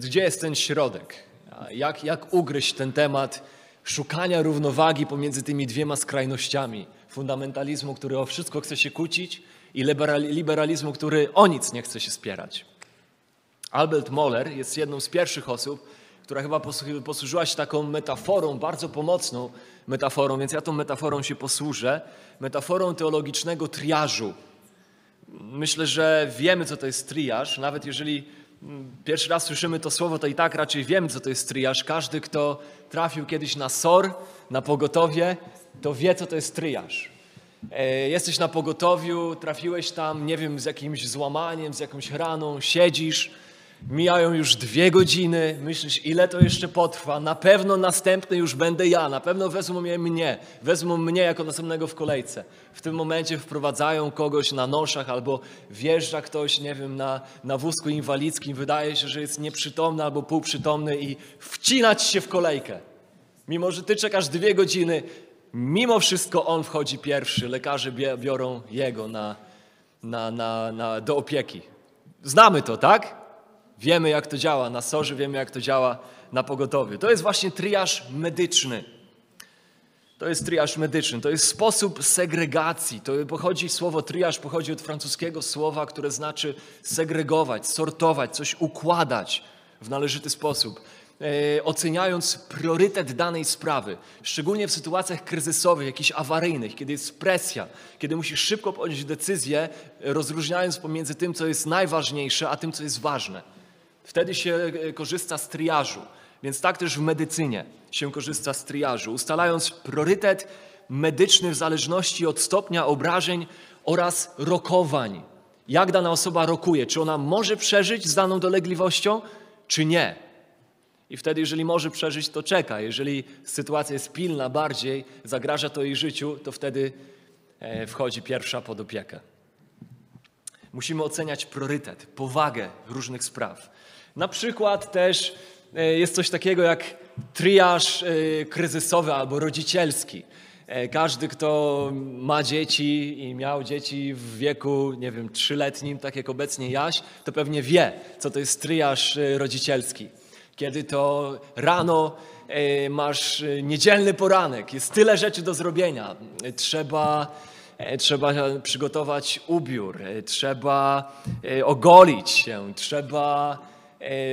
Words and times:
Więc 0.00 0.10
gdzie 0.10 0.20
jest 0.20 0.40
ten 0.40 0.54
środek? 0.54 1.14
Jak, 1.70 2.04
jak 2.04 2.34
ugryźć 2.34 2.72
ten 2.72 2.92
temat 2.92 3.42
szukania 3.84 4.42
równowagi 4.42 5.06
pomiędzy 5.06 5.42
tymi 5.42 5.66
dwiema 5.66 5.96
skrajnościami? 5.96 6.86
Fundamentalizmu, 7.08 7.94
który 7.94 8.18
o 8.18 8.26
wszystko 8.26 8.60
chce 8.60 8.76
się 8.76 8.90
kłócić 8.90 9.42
i 9.74 9.84
liberalizmu, 10.20 10.92
który 10.92 11.32
o 11.34 11.46
nic 11.46 11.72
nie 11.72 11.82
chce 11.82 12.00
się 12.00 12.10
spierać. 12.10 12.66
Albert 13.70 14.10
Moller 14.10 14.52
jest 14.52 14.76
jedną 14.76 15.00
z 15.00 15.08
pierwszych 15.08 15.48
osób, 15.48 15.88
która 16.22 16.42
chyba 16.42 16.60
posłużyła 17.04 17.46
się 17.46 17.56
taką 17.56 17.82
metaforą, 17.82 18.58
bardzo 18.58 18.88
pomocną 18.88 19.50
metaforą, 19.86 20.38
więc 20.38 20.52
ja 20.52 20.60
tą 20.60 20.72
metaforą 20.72 21.22
się 21.22 21.34
posłużę, 21.34 22.00
metaforą 22.40 22.94
teologicznego 22.94 23.68
triażu. 23.68 24.34
Myślę, 25.28 25.86
że 25.86 26.32
wiemy, 26.38 26.64
co 26.64 26.76
to 26.76 26.86
jest 26.86 27.08
triaż, 27.08 27.58
nawet 27.58 27.84
jeżeli 27.84 28.39
pierwszy 29.04 29.30
raz 29.30 29.44
słyszymy 29.44 29.80
to 29.80 29.90
słowo, 29.90 30.18
to 30.18 30.26
i 30.26 30.34
tak 30.34 30.54
raczej 30.54 30.84
wiemy, 30.84 31.08
co 31.08 31.20
to 31.20 31.28
jest 31.28 31.48
triaż. 31.48 31.84
Każdy, 31.84 32.20
kto 32.20 32.60
trafił 32.90 33.26
kiedyś 33.26 33.56
na 33.56 33.68
SOR, 33.68 34.14
na 34.50 34.62
pogotowie, 34.62 35.36
to 35.82 35.94
wie, 35.94 36.14
co 36.14 36.26
to 36.26 36.36
jest 36.36 36.56
triaż. 36.56 37.10
E, 37.72 38.08
jesteś 38.08 38.38
na 38.38 38.48
pogotowiu, 38.48 39.36
trafiłeś 39.36 39.90
tam, 39.90 40.26
nie 40.26 40.36
wiem, 40.36 40.60
z 40.60 40.64
jakimś 40.64 41.08
złamaniem, 41.08 41.74
z 41.74 41.80
jakąś 41.80 42.10
raną, 42.10 42.60
siedzisz, 42.60 43.30
Mijają 43.88 44.32
już 44.32 44.56
dwie 44.56 44.90
godziny, 44.90 45.58
myślisz, 45.62 46.06
ile 46.06 46.28
to 46.28 46.40
jeszcze 46.40 46.68
potrwa? 46.68 47.20
Na 47.20 47.34
pewno 47.34 47.76
następny 47.76 48.36
już 48.36 48.54
będę 48.54 48.88
ja, 48.88 49.08
na 49.08 49.20
pewno 49.20 49.48
wezmą 49.48 49.80
mnie, 49.80 50.38
wezmą 50.62 50.96
mnie 50.96 51.22
jako 51.22 51.44
następnego 51.44 51.86
w 51.86 51.94
kolejce. 51.94 52.44
W 52.72 52.82
tym 52.82 52.94
momencie 52.94 53.38
wprowadzają 53.38 54.10
kogoś 54.10 54.52
na 54.52 54.66
noszach 54.66 55.10
albo 55.10 55.40
wjeżdża 55.70 56.22
ktoś, 56.22 56.60
nie 56.60 56.74
wiem, 56.74 56.96
na, 56.96 57.20
na 57.44 57.58
wózku 57.58 57.88
inwalidzkim, 57.88 58.56
wydaje 58.56 58.96
się, 58.96 59.08
że 59.08 59.20
jest 59.20 59.40
nieprzytomny 59.40 60.04
albo 60.04 60.22
półprzytomny 60.22 60.96
i 61.00 61.16
wcinać 61.38 62.02
się 62.02 62.20
w 62.20 62.28
kolejkę. 62.28 62.78
Mimo, 63.48 63.70
że 63.70 63.82
ty 63.82 63.96
czekasz 63.96 64.28
dwie 64.28 64.54
godziny, 64.54 65.02
mimo 65.54 66.00
wszystko 66.00 66.46
on 66.46 66.64
wchodzi 66.64 66.98
pierwszy, 66.98 67.48
lekarze 67.48 67.92
biorą 68.18 68.60
jego 68.70 69.08
na, 69.08 69.36
na, 70.02 70.30
na, 70.30 70.72
na, 70.72 71.00
do 71.00 71.16
opieki. 71.16 71.62
Znamy 72.22 72.62
to, 72.62 72.76
tak? 72.76 73.19
Wiemy, 73.80 74.08
jak 74.08 74.26
to 74.26 74.38
działa 74.38 74.70
na 74.70 74.80
sorze, 74.80 75.14
wiemy, 75.14 75.38
jak 75.38 75.50
to 75.50 75.60
działa 75.60 75.98
na 76.32 76.42
pogotowiu. 76.42 76.98
To 76.98 77.10
jest 77.10 77.22
właśnie 77.22 77.50
triaż 77.50 78.06
medyczny. 78.10 78.84
To 80.18 80.28
jest 80.28 80.46
triaż 80.46 80.76
medyczny, 80.76 81.20
to 81.20 81.30
jest 81.30 81.44
sposób 81.44 82.04
segregacji. 82.04 83.00
To 83.00 83.12
pochodzi, 83.28 83.68
słowo 83.68 84.02
triaż 84.02 84.38
pochodzi 84.38 84.72
od 84.72 84.80
francuskiego 84.80 85.42
słowa, 85.42 85.86
które 85.86 86.10
znaczy 86.10 86.54
segregować, 86.82 87.68
sortować, 87.68 88.36
coś 88.36 88.56
układać 88.58 89.44
w 89.82 89.90
należyty 89.90 90.30
sposób. 90.30 90.80
E, 91.56 91.64
oceniając 91.64 92.38
priorytet 92.38 93.12
danej 93.12 93.44
sprawy, 93.44 93.96
szczególnie 94.22 94.68
w 94.68 94.72
sytuacjach 94.72 95.24
kryzysowych, 95.24 95.86
jakichś 95.86 96.12
awaryjnych, 96.12 96.74
kiedy 96.74 96.92
jest 96.92 97.18
presja, 97.18 97.66
kiedy 97.98 98.16
musisz 98.16 98.40
szybko 98.40 98.72
podjąć 98.72 99.04
decyzję, 99.04 99.68
rozróżniając 100.00 100.78
pomiędzy 100.78 101.14
tym, 101.14 101.34
co 101.34 101.46
jest 101.46 101.66
najważniejsze, 101.66 102.50
a 102.50 102.56
tym, 102.56 102.72
co 102.72 102.82
jest 102.82 103.00
ważne. 103.00 103.59
Wtedy 104.04 104.34
się 104.34 104.54
e, 104.54 104.92
korzysta 104.92 105.38
z 105.38 105.48
triażu. 105.48 106.00
Więc 106.42 106.60
tak 106.60 106.78
też 106.78 106.98
w 106.98 107.00
medycynie 107.00 107.64
się 107.90 108.12
korzysta 108.12 108.54
z 108.54 108.64
triażu, 108.64 109.12
ustalając 109.12 109.70
priorytet 109.70 110.48
medyczny 110.88 111.50
w 111.50 111.54
zależności 111.54 112.26
od 112.26 112.40
stopnia 112.40 112.86
obrażeń 112.86 113.46
oraz 113.84 114.34
rokowań. 114.38 115.22
Jak 115.68 115.92
dana 115.92 116.10
osoba 116.10 116.46
rokuje, 116.46 116.86
czy 116.86 117.00
ona 117.00 117.18
może 117.18 117.56
przeżyć 117.56 118.06
z 118.06 118.14
daną 118.14 118.40
dolegliwością, 118.40 119.22
czy 119.66 119.84
nie. 119.84 120.16
I 121.10 121.16
wtedy, 121.16 121.40
jeżeli 121.40 121.64
może 121.64 121.90
przeżyć, 121.90 122.28
to 122.28 122.42
czeka. 122.42 122.80
Jeżeli 122.80 123.24
sytuacja 123.44 123.92
jest 123.92 124.12
pilna 124.12 124.48
bardziej, 124.48 125.04
zagraża 125.24 125.70
to 125.70 125.82
jej 125.82 125.96
życiu, 125.96 126.36
to 126.44 126.52
wtedy 126.52 126.92
e, 127.60 127.86
wchodzi 127.86 128.22
pierwsza 128.22 128.60
pod 128.60 128.80
opiekę. 128.80 129.20
Musimy 130.72 131.02
oceniać 131.02 131.46
priorytet, 131.46 132.06
powagę 132.06 132.70
różnych 132.86 133.24
spraw. 133.24 133.70
Na 134.16 134.28
przykład 134.28 134.92
też 134.92 135.34
e, 135.76 135.98
jest 135.98 136.14
coś 136.14 136.30
takiego 136.30 136.62
jak 136.62 136.84
triaż 137.34 138.02
e, 138.02 138.06
kryzysowy 138.44 139.14
albo 139.14 139.38
rodzicielski. 139.38 140.22
E, 140.66 140.88
każdy, 140.88 141.28
kto 141.28 141.90
ma 141.94 142.42
dzieci 142.42 143.20
i 143.22 143.34
miał 143.34 143.64
dzieci 143.64 144.14
w 144.14 144.38
wieku, 144.38 144.92
nie 144.92 145.12
wiem, 145.12 145.28
trzyletnim, 145.28 145.98
tak 145.98 146.16
jak 146.16 146.28
obecnie 146.28 146.70
Jaś, 146.70 147.02
to 147.24 147.32
pewnie 147.32 147.62
wie, 147.62 147.92
co 148.18 148.30
to 148.30 148.38
jest 148.38 148.62
triaż 148.62 149.18
rodzicielski. 149.36 150.08
Kiedy 150.56 150.84
to 150.84 151.32
rano 151.56 152.16
masz 152.90 153.44
niedzielny 153.62 154.14
poranek, 154.14 154.74
jest 154.74 154.92
tyle 154.92 155.16
rzeczy 155.16 155.42
do 155.42 155.54
zrobienia. 155.54 156.16
Trzeba, 156.56 157.26
trzeba 157.98 158.32
przygotować 158.62 159.40
ubiór, 159.46 160.00
trzeba 160.26 161.12
ogolić 161.64 162.30
się, 162.30 162.72
trzeba 162.76 163.58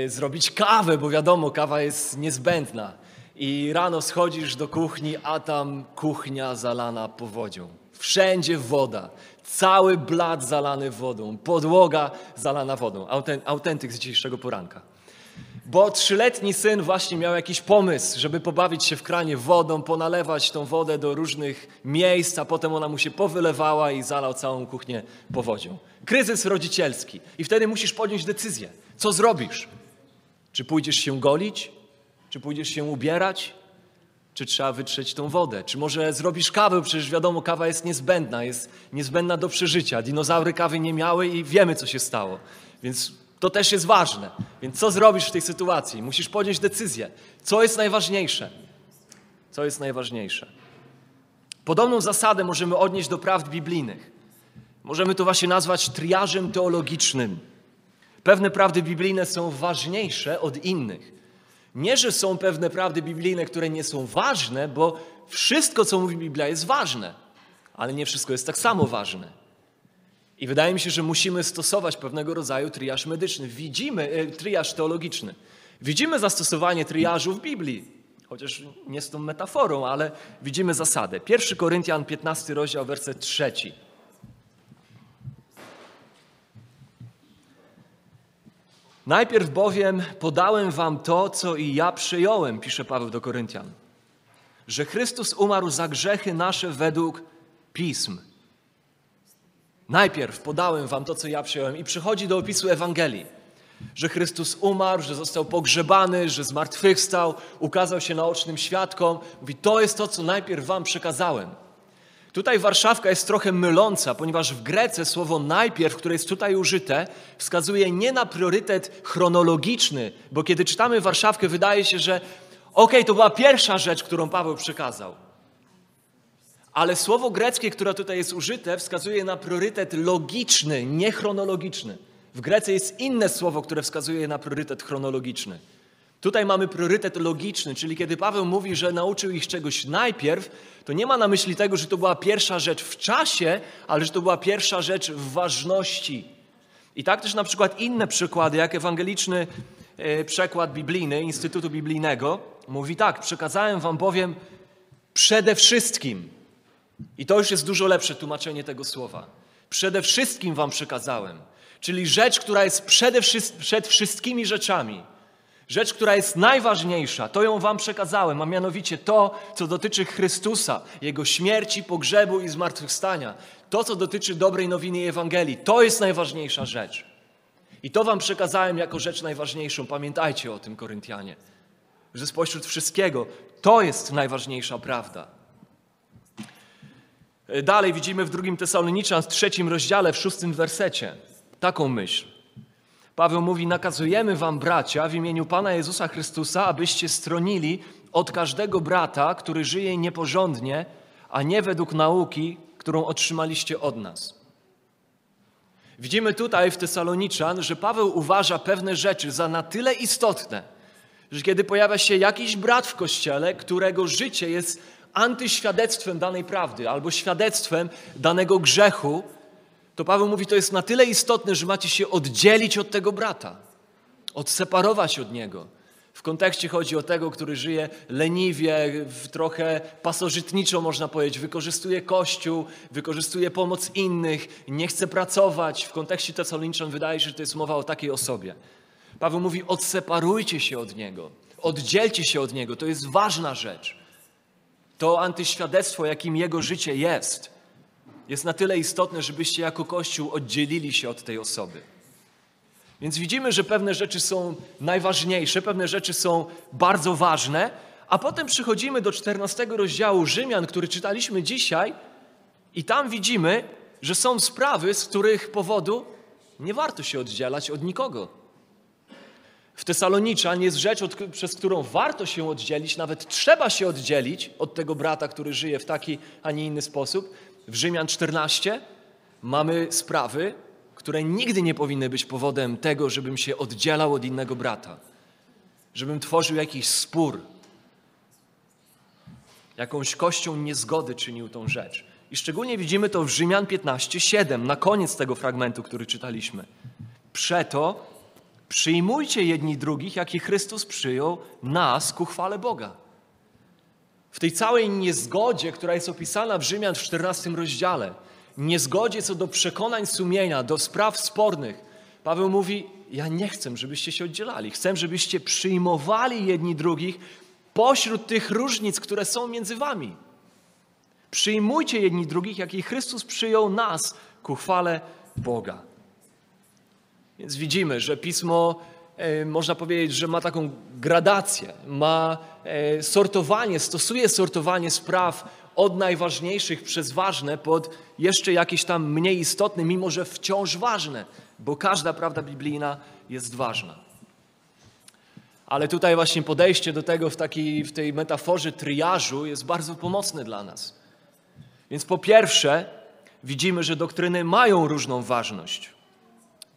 zrobić 0.08 0.52
kawę, 0.52 0.98
bo 0.98 1.10
wiadomo, 1.10 1.52
kawa 1.52 1.82
jest 1.82 2.18
niezbędna. 2.18 2.94
I 3.36 3.72
rano 3.74 4.02
schodzisz 4.02 4.56
do 4.56 4.68
kuchni, 4.68 5.16
a 5.24 5.40
tam 5.40 5.86
kuchnia 5.96 6.56
zalana 6.56 7.10
powodzią. 7.10 7.68
Wszędzie 7.94 8.58
woda, 8.58 9.10
cały 9.44 9.98
blat 9.98 10.44
zalany 10.44 10.92
wodą, 10.92 11.38
podłoga 11.38 12.12
zalana 12.36 12.76
wodą. 12.76 13.08
Autentyk 13.46 13.92
z 13.92 14.00
dzisiejszego 14.00 14.38
poranka. 14.38 14.82
Bo 15.66 15.92
trzyletni 15.92 16.54
syn 16.54 16.82
właśnie 16.82 17.18
miał 17.18 17.36
jakiś 17.36 17.62
pomysł, 17.62 18.20
żeby 18.20 18.40
pobawić 18.40 18.86
się 18.86 18.96
w 18.96 19.04
kranie 19.04 19.38
wodą, 19.38 19.82
ponalewać 19.82 20.52
tą 20.52 20.66
wodę 20.66 20.98
do 20.98 21.16
różnych 21.16 21.82
miejsc, 21.86 22.40
a 22.40 22.46
potem 22.46 22.74
ona 22.74 22.88
mu 22.88 22.98
się 22.98 23.12
powylewała 23.12 23.92
i 23.92 24.04
zalał 24.04 24.34
całą 24.34 24.66
kuchnię 24.66 25.04
powodzią. 25.34 25.78
Kryzys 26.06 26.46
rodzicielski. 26.46 27.22
I 27.38 27.44
wtedy 27.44 27.68
musisz 27.68 27.94
podjąć 27.94 28.26
decyzję. 28.26 28.70
Co 28.98 29.12
zrobisz? 29.12 29.68
Czy 30.52 30.66
pójdziesz 30.66 30.96
się 30.96 31.20
golić? 31.20 31.72
Czy 32.30 32.40
pójdziesz 32.40 32.70
się 32.70 32.84
ubierać? 32.84 33.54
Czy 34.34 34.46
trzeba 34.46 34.72
wytrzeć 34.72 35.14
tą 35.14 35.30
wodę? 35.30 35.64
Czy 35.64 35.78
może 35.78 36.14
zrobisz 36.14 36.52
kawę? 36.52 36.82
Przecież 36.82 37.10
wiadomo, 37.10 37.42
kawa 37.42 37.68
jest 37.68 37.86
niezbędna, 37.86 38.44
jest 38.44 38.70
niezbędna 38.94 39.38
do 39.38 39.50
przeżycia. 39.50 40.02
Dinozaury 40.02 40.54
kawy 40.54 40.80
nie 40.80 40.94
miały 40.94 41.28
i 41.28 41.44
wiemy, 41.44 41.76
co 41.76 41.86
się 41.86 42.00
stało. 42.00 42.40
Więc 42.84 43.12
to 43.40 43.50
też 43.50 43.72
jest 43.72 43.86
ważne. 43.86 44.32
Więc 44.62 44.80
co 44.80 44.92
zrobisz 44.92 45.26
w 45.26 45.32
tej 45.32 45.42
sytuacji? 45.42 46.02
Musisz 46.02 46.30
podjąć 46.30 46.60
decyzję. 46.60 47.12
Co 47.44 47.64
jest 47.64 47.78
najważniejsze? 47.78 48.50
Co 49.52 49.66
jest 49.66 49.80
najważniejsze? 49.80 50.52
Podobną 51.66 52.02
zasadę 52.02 52.44
możemy 52.44 52.78
odnieść 52.78 53.10
do 53.10 53.18
prawd 53.18 53.50
biblijnych. 53.50 54.12
Możemy 54.84 55.16
to 55.16 55.24
właśnie 55.24 55.48
nazwać 55.48 55.90
triażem 55.90 56.52
teologicznym. 56.52 57.40
Pewne 58.28 58.52
prawdy 58.52 58.84
biblijne 58.84 59.26
są 59.26 59.52
ważniejsze 59.52 60.42
od 60.42 60.66
innych. 60.66 61.12
Nie, 61.76 61.98
że 61.98 62.12
są 62.12 62.38
pewne 62.38 62.70
prawdy 62.70 63.02
biblijne, 63.02 63.46
które 63.46 63.70
nie 63.70 63.84
są 63.84 64.06
ważne, 64.06 64.68
bo 64.68 65.00
wszystko, 65.28 65.86
co 65.86 66.00
mówi 66.00 66.18
Biblia, 66.18 66.48
jest 66.48 66.66
ważne, 66.66 67.14
ale 67.74 67.94
nie 67.94 68.06
wszystko 68.06 68.32
jest 68.32 68.46
tak 68.46 68.58
samo 68.58 68.88
ważne. 68.88 69.28
I 70.38 70.48
wydaje 70.48 70.74
mi 70.74 70.80
się, 70.80 70.90
że 70.90 71.04
musimy 71.04 71.44
stosować 71.44 71.98
pewnego 71.98 72.34
rodzaju 72.34 72.70
triaż 72.70 73.06
medyczny. 73.06 73.48
Widzimy, 73.48 74.10
e, 74.10 74.26
triaż 74.26 74.74
teologiczny. 74.74 75.36
Widzimy 75.82 76.20
zastosowanie 76.20 76.86
triażu 76.86 77.34
w 77.34 77.42
Biblii, 77.42 77.86
chociaż 78.30 78.64
nie 78.88 79.02
z 79.02 79.10
tą 79.10 79.20
metaforą, 79.20 79.86
ale 79.86 80.12
widzimy 80.42 80.74
zasadę. 80.74 81.20
1 81.30 81.58
Koryntian 81.58 82.06
15 82.06 82.54
rozdział, 82.54 82.86
werset 82.86 83.20
3. 83.20 83.52
Najpierw 89.08 89.50
bowiem 89.50 90.04
podałem 90.20 90.72
wam 90.72 91.00
to, 91.00 91.30
co 91.30 91.56
i 91.56 91.74
ja 91.74 91.92
przyjąłem, 91.92 92.60
pisze 92.60 92.86
Paweł 92.86 93.10
do 93.10 93.22
Koryntian, 93.22 93.72
że 94.68 94.86
Chrystus 94.86 95.34
umarł 95.34 95.70
za 95.70 95.88
grzechy 95.88 96.34
nasze 96.34 96.70
według 96.70 97.22
pism. 97.74 98.18
Najpierw 99.90 100.40
podałem 100.40 100.88
wam 100.88 101.06
to, 101.06 101.16
co 101.16 101.28
ja 101.28 101.44
przyjąłem 101.44 101.78
i 101.78 101.84
przychodzi 101.84 102.28
do 102.28 102.38
opisu 102.38 102.70
Ewangelii, 102.70 103.26
że 103.96 104.10
Chrystus 104.10 104.58
umarł, 104.62 105.02
że 105.02 105.16
został 105.16 105.46
pogrzebany, 105.46 106.30
że 106.30 106.44
zmartwychwstał, 106.44 107.34
ukazał 107.60 108.02
się 108.02 108.16
naocznym 108.16 108.58
świadkom. 108.58 109.20
Mówi, 109.42 109.56
to 109.56 109.82
jest 109.82 109.98
to, 109.98 110.08
co 110.08 110.24
najpierw 110.24 110.66
wam 110.66 110.84
przekazałem. 110.84 111.50
Tutaj 112.38 112.60
Warszawka 112.60 113.10
jest 113.10 113.28
trochę 113.28 113.52
myląca, 113.52 114.16
ponieważ 114.16 114.54
w 114.54 114.64
Grece 114.64 115.06
słowo 115.06 115.40
najpierw, 115.40 115.96
które 115.96 116.16
jest 116.16 116.30
tutaj 116.30 116.56
użyte, 116.56 117.08
wskazuje 117.38 117.92
nie 117.92 118.12
na 118.12 118.26
priorytet 118.26 119.02
chronologiczny, 119.04 120.12
bo 120.32 120.44
kiedy 120.44 120.66
czytamy 120.66 121.02
Warszawkę, 121.02 121.48
wydaje 121.48 121.86
się, 121.86 122.00
że 122.00 122.22
okay, 122.74 123.04
to 123.04 123.14
była 123.14 123.30
pierwsza 123.30 123.78
rzecz, 123.78 124.04
którą 124.04 124.30
Paweł 124.30 124.56
przekazał. 124.56 125.16
Ale 126.74 126.96
słowo 126.96 127.30
greckie, 127.30 127.72
które 127.72 127.94
tutaj 127.94 128.18
jest 128.18 128.34
użyte, 128.34 128.78
wskazuje 128.78 129.24
na 129.24 129.38
priorytet 129.38 129.94
logiczny, 129.94 130.86
nie 130.86 131.12
chronologiczny. 131.12 131.98
W 132.36 132.42
Grece 132.42 132.74
jest 132.74 133.00
inne 133.00 133.30
słowo, 133.30 133.62
które 133.62 133.82
wskazuje 133.82 134.28
na 134.28 134.40
priorytet 134.40 134.84
chronologiczny. 134.84 135.60
Tutaj 136.22 136.46
mamy 136.46 136.68
priorytet 136.68 137.16
logiczny, 137.16 137.76
czyli 137.76 137.98
kiedy 137.98 138.18
Paweł 138.18 138.46
mówi, 138.46 138.76
że 138.76 138.92
nauczył 138.92 139.32
ich 139.32 139.48
czegoś 139.48 139.86
najpierw, 139.86 140.52
to 140.86 140.94
nie 140.94 141.06
ma 141.06 141.18
na 141.18 141.28
myśli 141.28 141.56
tego, 141.56 141.78
że 141.78 141.86
to 141.86 141.98
była 141.98 142.16
pierwsza 142.16 142.60
rzecz 142.60 142.84
w 142.84 142.98
czasie, 142.98 143.62
ale 143.88 144.06
że 144.06 144.12
to 144.12 144.22
była 144.22 144.38
pierwsza 144.38 144.82
rzecz 144.82 145.12
w 145.12 145.32
ważności. 145.32 146.28
I 146.96 147.04
tak 147.04 147.22
też 147.22 147.34
na 147.34 147.44
przykład 147.44 147.80
inne 147.80 148.08
przykłady, 148.08 148.58
jak 148.58 148.76
ewangeliczny 148.76 149.48
e, 149.98 150.26
przekład 150.26 150.74
biblijny 150.74 151.22
Instytutu 151.22 151.70
Biblijnego 151.70 152.40
mówi 152.68 152.96
tak: 152.96 153.20
Przekazałem 153.20 153.80
wam 153.80 153.98
bowiem 153.98 154.36
przede 155.14 155.56
wszystkim, 155.56 156.30
i 157.18 157.26
to 157.26 157.38
już 157.38 157.52
jest 157.52 157.66
dużo 157.66 157.88
lepsze 157.88 158.16
tłumaczenie 158.16 158.64
tego 158.64 158.84
słowa. 158.84 159.28
Przede 159.70 160.02
wszystkim 160.02 160.56
wam 160.56 160.70
przekazałem, 160.70 161.40
czyli 161.80 162.08
rzecz, 162.08 162.40
która 162.40 162.64
jest 162.64 162.86
przede, 162.86 163.22
przed 163.60 163.88
wszystkimi 163.88 164.46
rzeczami. 164.46 165.04
Rzecz, 165.68 165.94
która 165.94 166.16
jest 166.16 166.36
najważniejsza, 166.36 167.30
to 167.30 167.44
ją 167.44 167.60
Wam 167.60 167.78
przekazałem, 167.78 168.42
a 168.42 168.46
mianowicie 168.46 168.98
to, 168.98 169.40
co 169.56 169.68
dotyczy 169.68 170.06
Chrystusa, 170.06 170.82
Jego 171.02 171.26
śmierci, 171.26 171.84
pogrzebu 171.84 172.40
i 172.40 172.50
zmartwychwstania. 172.50 173.34
To, 173.70 173.84
co 173.84 173.96
dotyczy 173.96 174.36
dobrej 174.36 174.68
nowiny 174.68 175.10
Ewangelii, 175.10 175.58
to 175.58 175.82
jest 175.82 176.00
najważniejsza 176.00 176.66
rzecz. 176.66 177.06
I 177.84 177.92
to 177.92 178.04
Wam 178.04 178.20
przekazałem 178.20 178.78
jako 178.78 179.00
rzecz 179.00 179.22
najważniejszą. 179.22 179.86
Pamiętajcie 179.86 180.52
o 180.52 180.60
tym, 180.60 180.76
Koryntianie, 180.76 181.36
że 182.14 182.28
spośród 182.28 182.66
wszystkiego 182.66 183.26
to 183.62 183.82
jest 183.82 184.12
najważniejsza 184.12 184.78
prawda. 184.78 185.28
Dalej 187.64 187.94
widzimy 187.94 188.26
w 188.26 188.30
drugim 188.30 188.58
Tesaloniczan, 188.58 189.22
w 189.22 189.28
trzecim 189.28 189.70
rozdziale, 189.70 190.14
w 190.14 190.18
szóstym 190.18 190.54
wersecie, 190.54 191.16
taką 191.60 191.88
myśl. 191.88 192.37
Paweł 193.18 193.42
mówi: 193.42 193.68
Nakazujemy 193.68 194.36
wam, 194.36 194.60
bracia, 194.60 195.08
w 195.08 195.14
imieniu 195.14 195.46
Pana 195.46 195.74
Jezusa 195.74 196.08
Chrystusa, 196.08 196.66
abyście 196.66 197.10
stronili 197.10 197.80
od 198.12 198.32
każdego 198.32 198.82
brata, 198.82 199.36
który 199.36 199.66
żyje 199.66 199.98
nieporządnie, 199.98 200.86
a 201.30 201.44
nie 201.44 201.62
według 201.62 201.94
nauki, 201.94 202.58
którą 202.78 203.06
otrzymaliście 203.06 203.80
od 203.80 203.96
nas. 203.98 204.40
Widzimy 206.00 206.34
tutaj 206.34 206.72
w 206.72 206.78
Tesaloniczan, 206.78 207.64
że 207.64 207.76
Paweł 207.76 208.18
uważa 208.18 208.60
pewne 208.60 208.96
rzeczy 208.96 209.32
za 209.32 209.48
na 209.48 209.64
tyle 209.64 209.94
istotne, 209.94 210.64
że 211.32 211.42
kiedy 211.42 211.64
pojawia 211.64 211.98
się 211.98 212.16
jakiś 212.16 212.56
brat 212.56 212.88
w 212.88 212.96
kościele, 212.96 213.54
którego 213.54 214.08
życie 214.08 214.50
jest 214.50 214.82
antyświadectwem 215.14 216.20
danej 216.20 216.44
prawdy 216.44 216.90
albo 216.90 217.12
świadectwem 217.12 217.90
danego 218.16 218.60
grzechu, 218.60 219.24
to 219.98 220.06
Paweł 220.06 220.28
mówi, 220.28 220.46
to 220.46 220.56
jest 220.56 220.72
na 220.72 220.82
tyle 220.82 221.06
istotne, 221.06 221.56
że 221.56 221.66
macie 221.66 221.90
się 221.90 222.10
oddzielić 222.10 222.78
od 222.78 222.92
tego 222.92 223.12
brata, 223.12 223.56
odseparować 224.34 225.20
od 225.20 225.32
niego. 225.32 225.68
W 226.14 226.22
kontekście 226.22 226.70
chodzi 226.70 226.96
o 226.96 227.04
tego, 227.04 227.32
który 227.32 227.56
żyje 227.56 227.90
leniwie, 228.10 229.06
trochę 229.32 229.82
pasożytniczo 230.02 230.82
można 230.82 231.08
powiedzieć, 231.08 231.40
wykorzystuje 231.40 232.02
Kościół, 232.02 232.66
wykorzystuje 232.92 233.52
pomoc 233.52 233.92
innych, 233.96 234.64
nie 234.68 234.88
chce 234.88 235.08
pracować. 235.08 235.84
W 235.84 235.92
kontekście 235.92 236.34
Tesaloniczan 236.34 236.90
wydaje 236.90 237.20
się, 237.20 237.28
że 237.30 237.34
to 237.34 237.42
jest 237.42 237.56
mowa 237.56 237.76
o 237.76 237.84
takiej 237.84 238.12
osobie. 238.12 238.56
Paweł 239.20 239.40
mówi, 239.40 239.64
odseparujcie 239.68 240.60
się 240.60 240.80
od 240.80 240.96
niego, 240.96 241.32
oddzielcie 241.58 242.24
się 242.24 242.42
od 242.42 242.54
niego, 242.54 242.76
to 242.76 242.86
jest 242.86 243.08
ważna 243.08 243.56
rzecz. 243.56 243.98
To 244.98 245.22
antyświadectwo, 245.22 246.06
jakim 246.06 246.36
jego 246.36 246.62
życie 246.62 246.96
jest– 246.96 247.50
jest 248.30 248.46
na 248.46 248.54
tyle 248.54 248.78
istotne, 248.78 249.22
żebyście 249.22 249.62
jako 249.62 249.86
Kościół 249.86 250.32
oddzielili 250.32 250.94
się 250.94 251.10
od 251.10 251.24
tej 251.24 251.38
osoby. 251.38 251.82
Więc 253.02 253.18
widzimy, 253.18 253.52
że 253.52 253.64
pewne 253.64 253.94
rzeczy 253.94 254.20
są 254.20 254.56
najważniejsze, 254.82 255.62
pewne 255.62 255.88
rzeczy 255.88 256.14
są 256.14 256.46
bardzo 256.74 257.16
ważne, 257.16 257.70
a 258.08 258.18
potem 258.18 258.48
przychodzimy 258.48 259.02
do 259.02 259.12
14 259.12 259.66
rozdziału 259.66 260.26
Rzymian, 260.26 260.68
który 260.68 260.88
czytaliśmy 260.88 261.44
dzisiaj, 261.44 261.94
i 262.76 262.84
tam 262.84 263.10
widzimy, 263.10 263.64
że 264.02 264.16
są 264.16 264.40
sprawy, 264.40 264.94
z 264.94 265.06
których 265.06 265.52
powodu 265.52 266.06
nie 266.60 266.74
warto 266.74 267.04
się 267.04 267.20
oddzielać 267.20 267.72
od 267.72 267.84
nikogo. 267.84 268.28
W 269.76 269.86
Tesaloniczan 269.86 270.62
jest 270.62 270.78
rzecz, 270.78 271.02
od, 271.02 271.16
przez 271.16 271.56
którą 271.56 271.84
warto 271.84 272.26
się 272.26 272.50
oddzielić, 272.50 272.98
nawet 272.98 273.28
trzeba 273.28 273.70
się 273.70 273.88
oddzielić 273.88 274.50
od 274.60 274.74
tego 274.74 274.96
brata, 274.96 275.28
który 275.28 275.54
żyje 275.54 275.80
w 275.80 275.86
taki, 275.86 276.20
a 276.44 276.52
nie 276.52 276.66
inny 276.66 276.82
sposób, 276.82 277.34
w 277.68 277.76
Rzymian 277.76 278.08
14 278.08 278.82
mamy 279.42 279.88
sprawy, 279.90 280.54
które 280.96 281.24
nigdy 281.24 281.62
nie 281.62 281.74
powinny 281.74 282.10
być 282.10 282.26
powodem 282.26 282.78
tego, 282.78 283.10
żebym 283.10 283.38
się 283.38 283.58
oddzielał 283.58 284.14
od 284.14 284.26
innego 284.26 284.56
brata, 284.56 284.98
żebym 285.94 286.20
tworzył 286.20 286.56
jakiś 286.56 286.88
spór, 286.88 287.42
jakąś 289.78 290.16
kością 290.16 290.56
niezgody 290.56 291.16
czynił 291.16 291.50
tą 291.50 291.68
rzecz. 291.68 292.06
I 292.32 292.38
szczególnie 292.38 292.78
widzimy 292.78 293.10
to 293.10 293.24
w 293.24 293.30
Rzymian 293.30 293.66
15:7, 293.66 294.66
na 294.66 294.76
koniec 294.76 295.16
tego 295.16 295.36
fragmentu, 295.36 295.84
który 295.84 296.06
czytaliśmy. 296.06 296.66
Przeto 297.34 298.08
przyjmujcie 298.70 299.44
jedni 299.44 299.78
drugich, 299.78 300.16
jaki 300.16 300.40
Chrystus 300.40 300.86
przyjął 300.86 301.38
nas 301.64 302.14
ku 302.14 302.26
chwale 302.26 302.60
Boga 302.60 303.07
w 304.38 304.40
tej 304.40 304.52
całej 304.52 304.90
niezgodzie, 304.90 305.72
która 305.72 305.94
jest 305.94 306.10
opisana 306.10 306.58
w 306.58 306.64
Rzymian 306.64 306.96
w 306.96 306.98
14 306.98 307.50
rozdziale, 307.50 308.14
niezgodzie 308.58 309.22
co 309.22 309.36
do 309.36 309.48
przekonań 309.48 310.06
sumienia, 310.06 310.64
do 310.64 310.78
spraw 310.78 311.20
spornych, 311.20 311.82
Paweł 312.24 312.50
mówi: 312.50 312.86
Ja 313.12 313.28
nie 313.28 313.48
chcę, 313.48 313.78
żebyście 313.78 314.12
się 314.12 314.26
oddzielali. 314.26 314.72
Chcę, 314.72 314.96
żebyście 314.96 315.40
przyjmowali 315.40 316.46
jedni 316.46 316.76
drugich 316.76 317.20
pośród 317.74 318.28
tych 318.28 318.52
różnic, 318.52 319.00
które 319.00 319.26
są 319.26 319.48
między 319.48 319.76
wami. 319.76 320.16
Przyjmujcie 321.32 322.00
jedni 322.00 322.28
drugich, 322.28 322.58
jak 322.58 322.74
i 322.74 322.82
Chrystus 322.82 323.26
przyjął 323.26 323.70
nas 323.70 324.16
ku 324.44 324.56
chwale 324.56 325.02
Boga. 325.38 325.82
Więc 327.40 327.56
widzimy, 327.56 328.00
że 328.00 328.18
pismo 328.18 328.80
można 329.46 329.76
powiedzieć, 329.76 330.16
że 330.16 330.28
ma 330.28 330.42
taką 330.42 330.70
gradację, 331.00 331.74
ma 331.88 332.38
e, 332.64 333.04
sortowanie, 333.04 333.80
stosuje 333.80 334.30
sortowanie 334.30 334.92
spraw 334.92 335.58
od 335.76 335.98
najważniejszych 335.98 336.84
przez 336.84 337.12
ważne 337.12 337.58
pod 337.58 337.90
jeszcze 338.20 338.54
jakieś 338.54 338.84
tam 338.86 339.12
mniej 339.12 339.40
istotne, 339.40 339.86
mimo 339.86 340.10
że 340.10 340.26
wciąż 340.26 340.78
ważne, 340.78 341.26
bo 341.60 341.76
każda 341.76 342.14
prawda 342.14 342.42
biblijna 342.42 342.98
jest 343.30 343.56
ważna. 343.56 343.96
Ale 345.68 345.88
tutaj 345.88 346.16
właśnie 346.16 346.44
podejście 346.44 346.94
do 346.94 347.04
tego 347.04 347.30
w, 347.30 347.36
takiej, 347.36 347.84
w 347.84 347.92
tej 347.92 348.14
metaforze 348.14 348.72
triażu 348.72 349.46
jest 349.46 349.66
bardzo 349.66 349.96
pomocne 349.96 350.44
dla 350.44 350.64
nas. 350.64 351.00
Więc 351.92 352.06
po 352.06 352.18
pierwsze, 352.18 352.90
widzimy, 353.44 353.84
że 353.84 353.96
doktryny 353.96 354.44
mają 354.44 354.88
różną 354.88 355.24
ważność. 355.24 355.97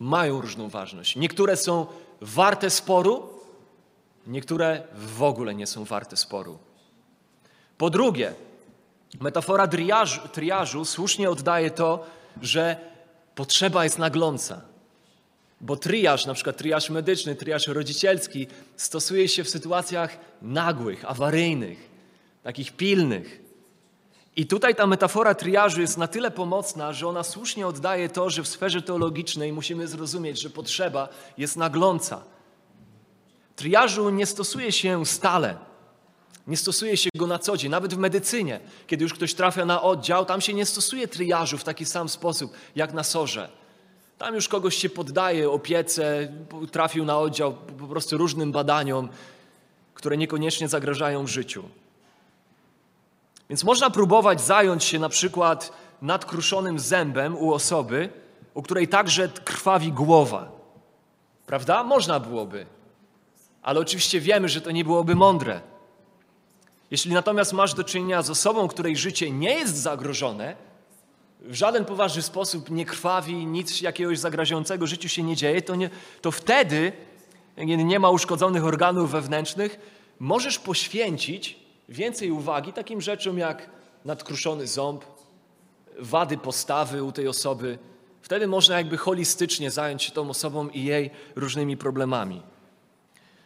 Mają 0.00 0.40
różną 0.40 0.68
ważność. 0.68 1.16
Niektóre 1.16 1.56
są 1.56 1.86
warte 2.20 2.70
sporu, 2.70 3.28
niektóre 4.26 4.82
w 4.94 5.22
ogóle 5.22 5.54
nie 5.54 5.66
są 5.66 5.84
warte 5.84 6.16
sporu. 6.16 6.58
Po 7.78 7.90
drugie, 7.90 8.34
metafora 9.20 9.68
triażu, 9.68 10.28
triażu 10.28 10.84
słusznie 10.84 11.30
oddaje 11.30 11.70
to, 11.70 12.06
że 12.42 12.76
potrzeba 13.34 13.84
jest 13.84 13.98
nagląca. 13.98 14.60
Bo 15.60 15.76
triaż, 15.76 16.26
na 16.26 16.34
przykład 16.34 16.56
triaż 16.56 16.90
medyczny, 16.90 17.34
triaż 17.34 17.66
rodzicielski, 17.66 18.46
stosuje 18.76 19.28
się 19.28 19.44
w 19.44 19.50
sytuacjach 19.50 20.18
nagłych, 20.42 21.04
awaryjnych, 21.10 21.88
takich 22.42 22.72
pilnych. 22.72 23.49
I 24.40 24.46
tutaj 24.46 24.74
ta 24.74 24.86
metafora 24.86 25.34
triażu 25.34 25.80
jest 25.80 25.98
na 25.98 26.08
tyle 26.08 26.30
pomocna, 26.30 26.92
że 26.92 27.08
ona 27.08 27.22
słusznie 27.22 27.66
oddaje 27.66 28.08
to, 28.08 28.30
że 28.30 28.42
w 28.42 28.48
sferze 28.48 28.82
teologicznej 28.82 29.52
musimy 29.52 29.88
zrozumieć, 29.88 30.40
że 30.40 30.50
potrzeba 30.50 31.08
jest 31.38 31.56
nagląca. 31.56 32.22
Triażu 33.56 34.10
nie 34.10 34.26
stosuje 34.26 34.72
się 34.72 35.06
stale, 35.06 35.56
nie 36.46 36.56
stosuje 36.56 36.96
się 36.96 37.10
go 37.16 37.26
na 37.26 37.38
co 37.38 37.56
dzień, 37.56 37.70
nawet 37.70 37.94
w 37.94 37.98
medycynie. 37.98 38.60
Kiedy 38.86 39.02
już 39.02 39.14
ktoś 39.14 39.34
trafia 39.34 39.64
na 39.64 39.82
oddział, 39.82 40.24
tam 40.24 40.40
się 40.40 40.54
nie 40.54 40.66
stosuje 40.66 41.08
triażu 41.08 41.58
w 41.58 41.64
taki 41.64 41.84
sam 41.84 42.08
sposób 42.08 42.52
jak 42.76 42.92
na 42.92 43.04
sorze. 43.04 43.48
Tam 44.18 44.34
już 44.34 44.48
kogoś 44.48 44.76
się 44.76 44.90
poddaje 44.90 45.50
opiece, 45.50 46.32
trafił 46.72 47.04
na 47.04 47.18
oddział 47.18 47.54
po 47.78 47.86
prostu 47.86 48.18
różnym 48.18 48.52
badaniom, 48.52 49.08
które 49.94 50.16
niekoniecznie 50.16 50.68
zagrażają 50.68 51.26
życiu. 51.26 51.64
Więc 53.50 53.64
można 53.64 53.90
próbować 53.90 54.40
zająć 54.40 54.84
się 54.84 54.98
na 54.98 55.08
przykład 55.08 55.72
nadkruszonym 56.02 56.78
zębem 56.78 57.36
u 57.36 57.52
osoby, 57.52 58.08
u 58.54 58.62
której 58.62 58.88
także 58.88 59.28
krwawi 59.28 59.92
głowa. 59.92 60.52
Prawda? 61.46 61.84
Można 61.84 62.20
byłoby. 62.20 62.66
Ale 63.62 63.80
oczywiście 63.80 64.20
wiemy, 64.20 64.48
że 64.48 64.60
to 64.60 64.70
nie 64.70 64.84
byłoby 64.84 65.14
mądre. 65.14 65.60
Jeśli 66.90 67.12
natomiast 67.12 67.52
masz 67.52 67.74
do 67.74 67.84
czynienia 67.84 68.22
z 68.22 68.30
osobą, 68.30 68.68
której 68.68 68.96
życie 68.96 69.30
nie 69.30 69.54
jest 69.54 69.76
zagrożone, 69.76 70.56
w 71.40 71.54
żaden 71.54 71.84
poważny 71.84 72.22
sposób 72.22 72.70
nie 72.70 72.86
krwawi, 72.86 73.46
nic 73.46 73.80
jakiegoś 73.80 74.18
zagrażającego 74.18 74.86
życiu 74.86 75.08
się 75.08 75.22
nie 75.22 75.36
dzieje, 75.36 75.62
to, 75.62 75.74
nie, 75.74 75.90
to 76.20 76.30
wtedy, 76.30 76.92
nie 77.56 77.98
ma 77.98 78.10
uszkodzonych 78.10 78.64
organów 78.64 79.10
wewnętrznych, 79.10 79.80
możesz 80.18 80.58
poświęcić 80.58 81.59
więcej 81.90 82.30
uwagi 82.30 82.72
takim 82.72 83.00
rzeczom 83.00 83.38
jak 83.38 83.70
nadkruszony 84.04 84.66
ząb, 84.66 85.04
wady 85.98 86.38
postawy 86.38 87.02
u 87.02 87.12
tej 87.12 87.28
osoby. 87.28 87.78
Wtedy 88.22 88.46
można 88.46 88.76
jakby 88.76 88.96
holistycznie 88.96 89.70
zająć 89.70 90.02
się 90.02 90.12
tą 90.12 90.30
osobą 90.30 90.68
i 90.68 90.84
jej 90.84 91.10
różnymi 91.36 91.76
problemami. 91.76 92.42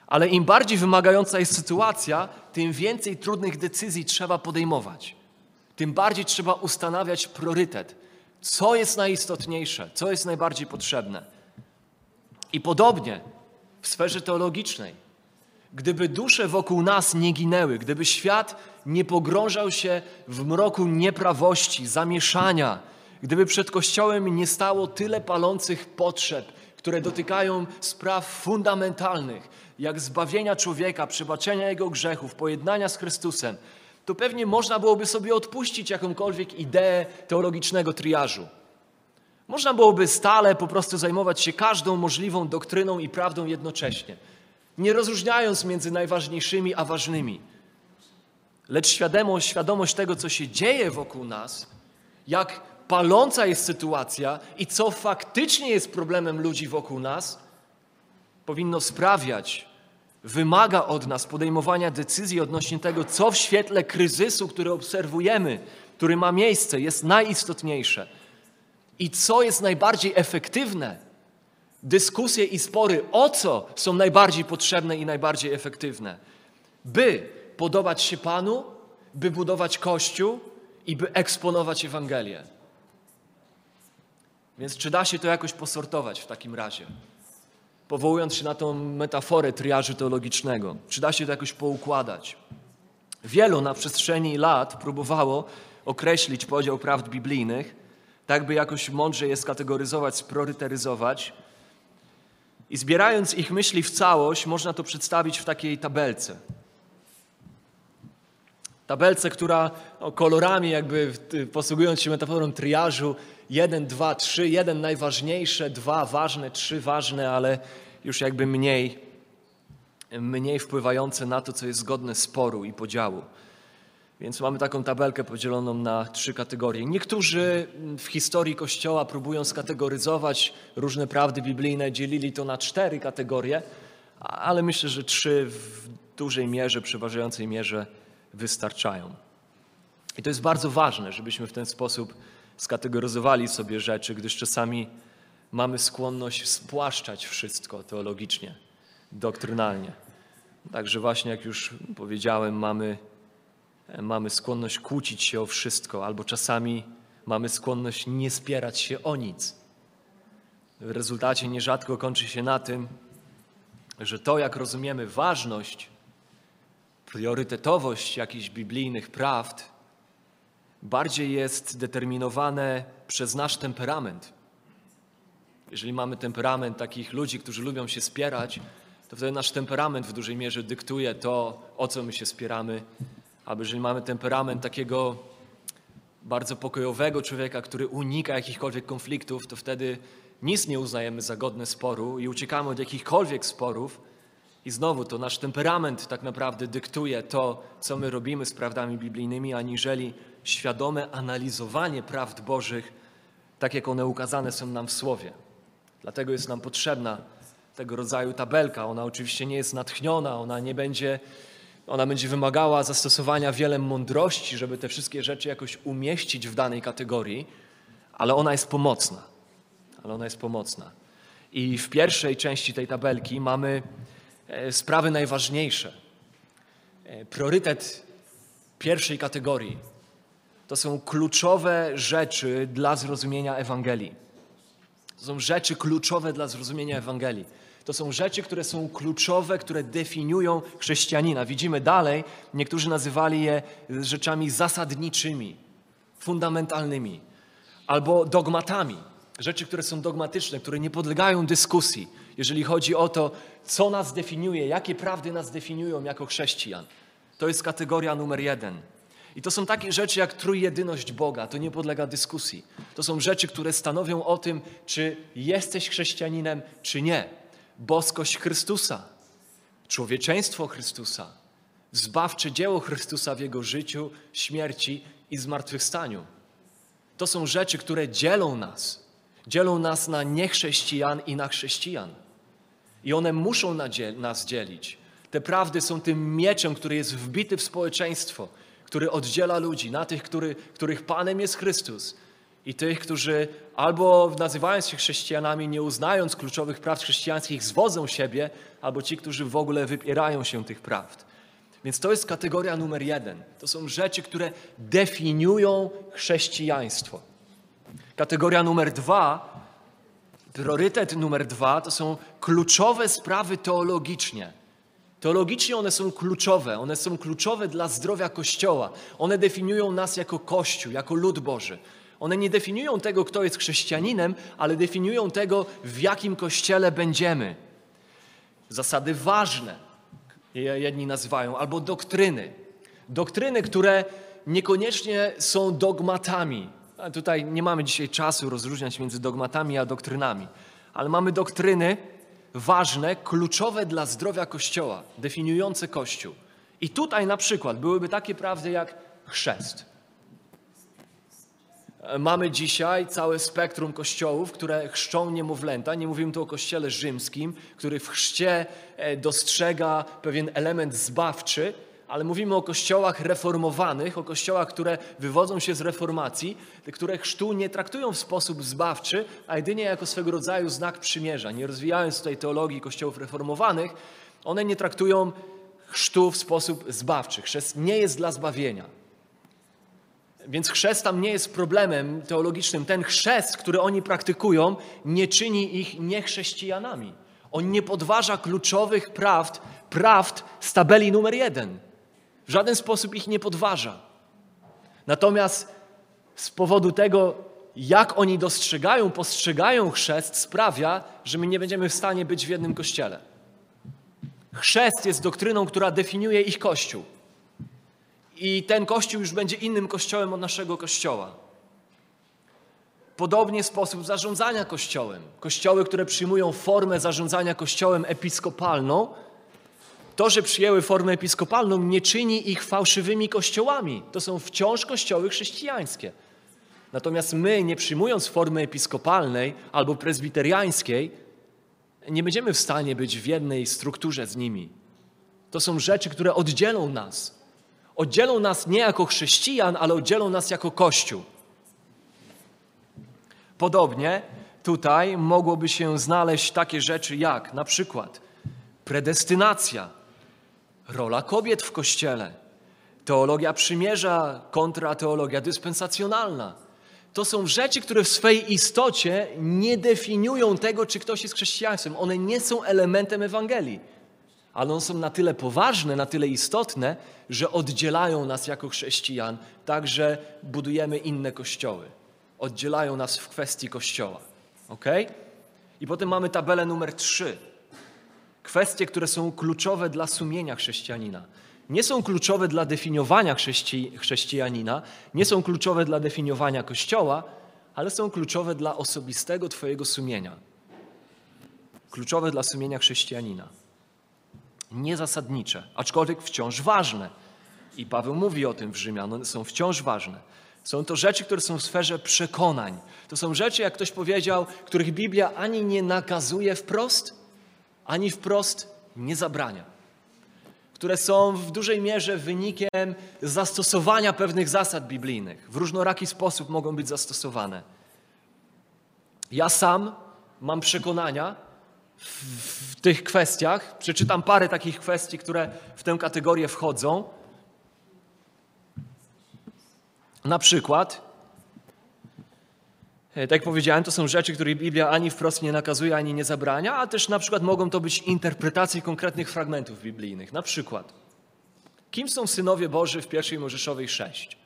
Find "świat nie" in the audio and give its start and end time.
18.04-19.04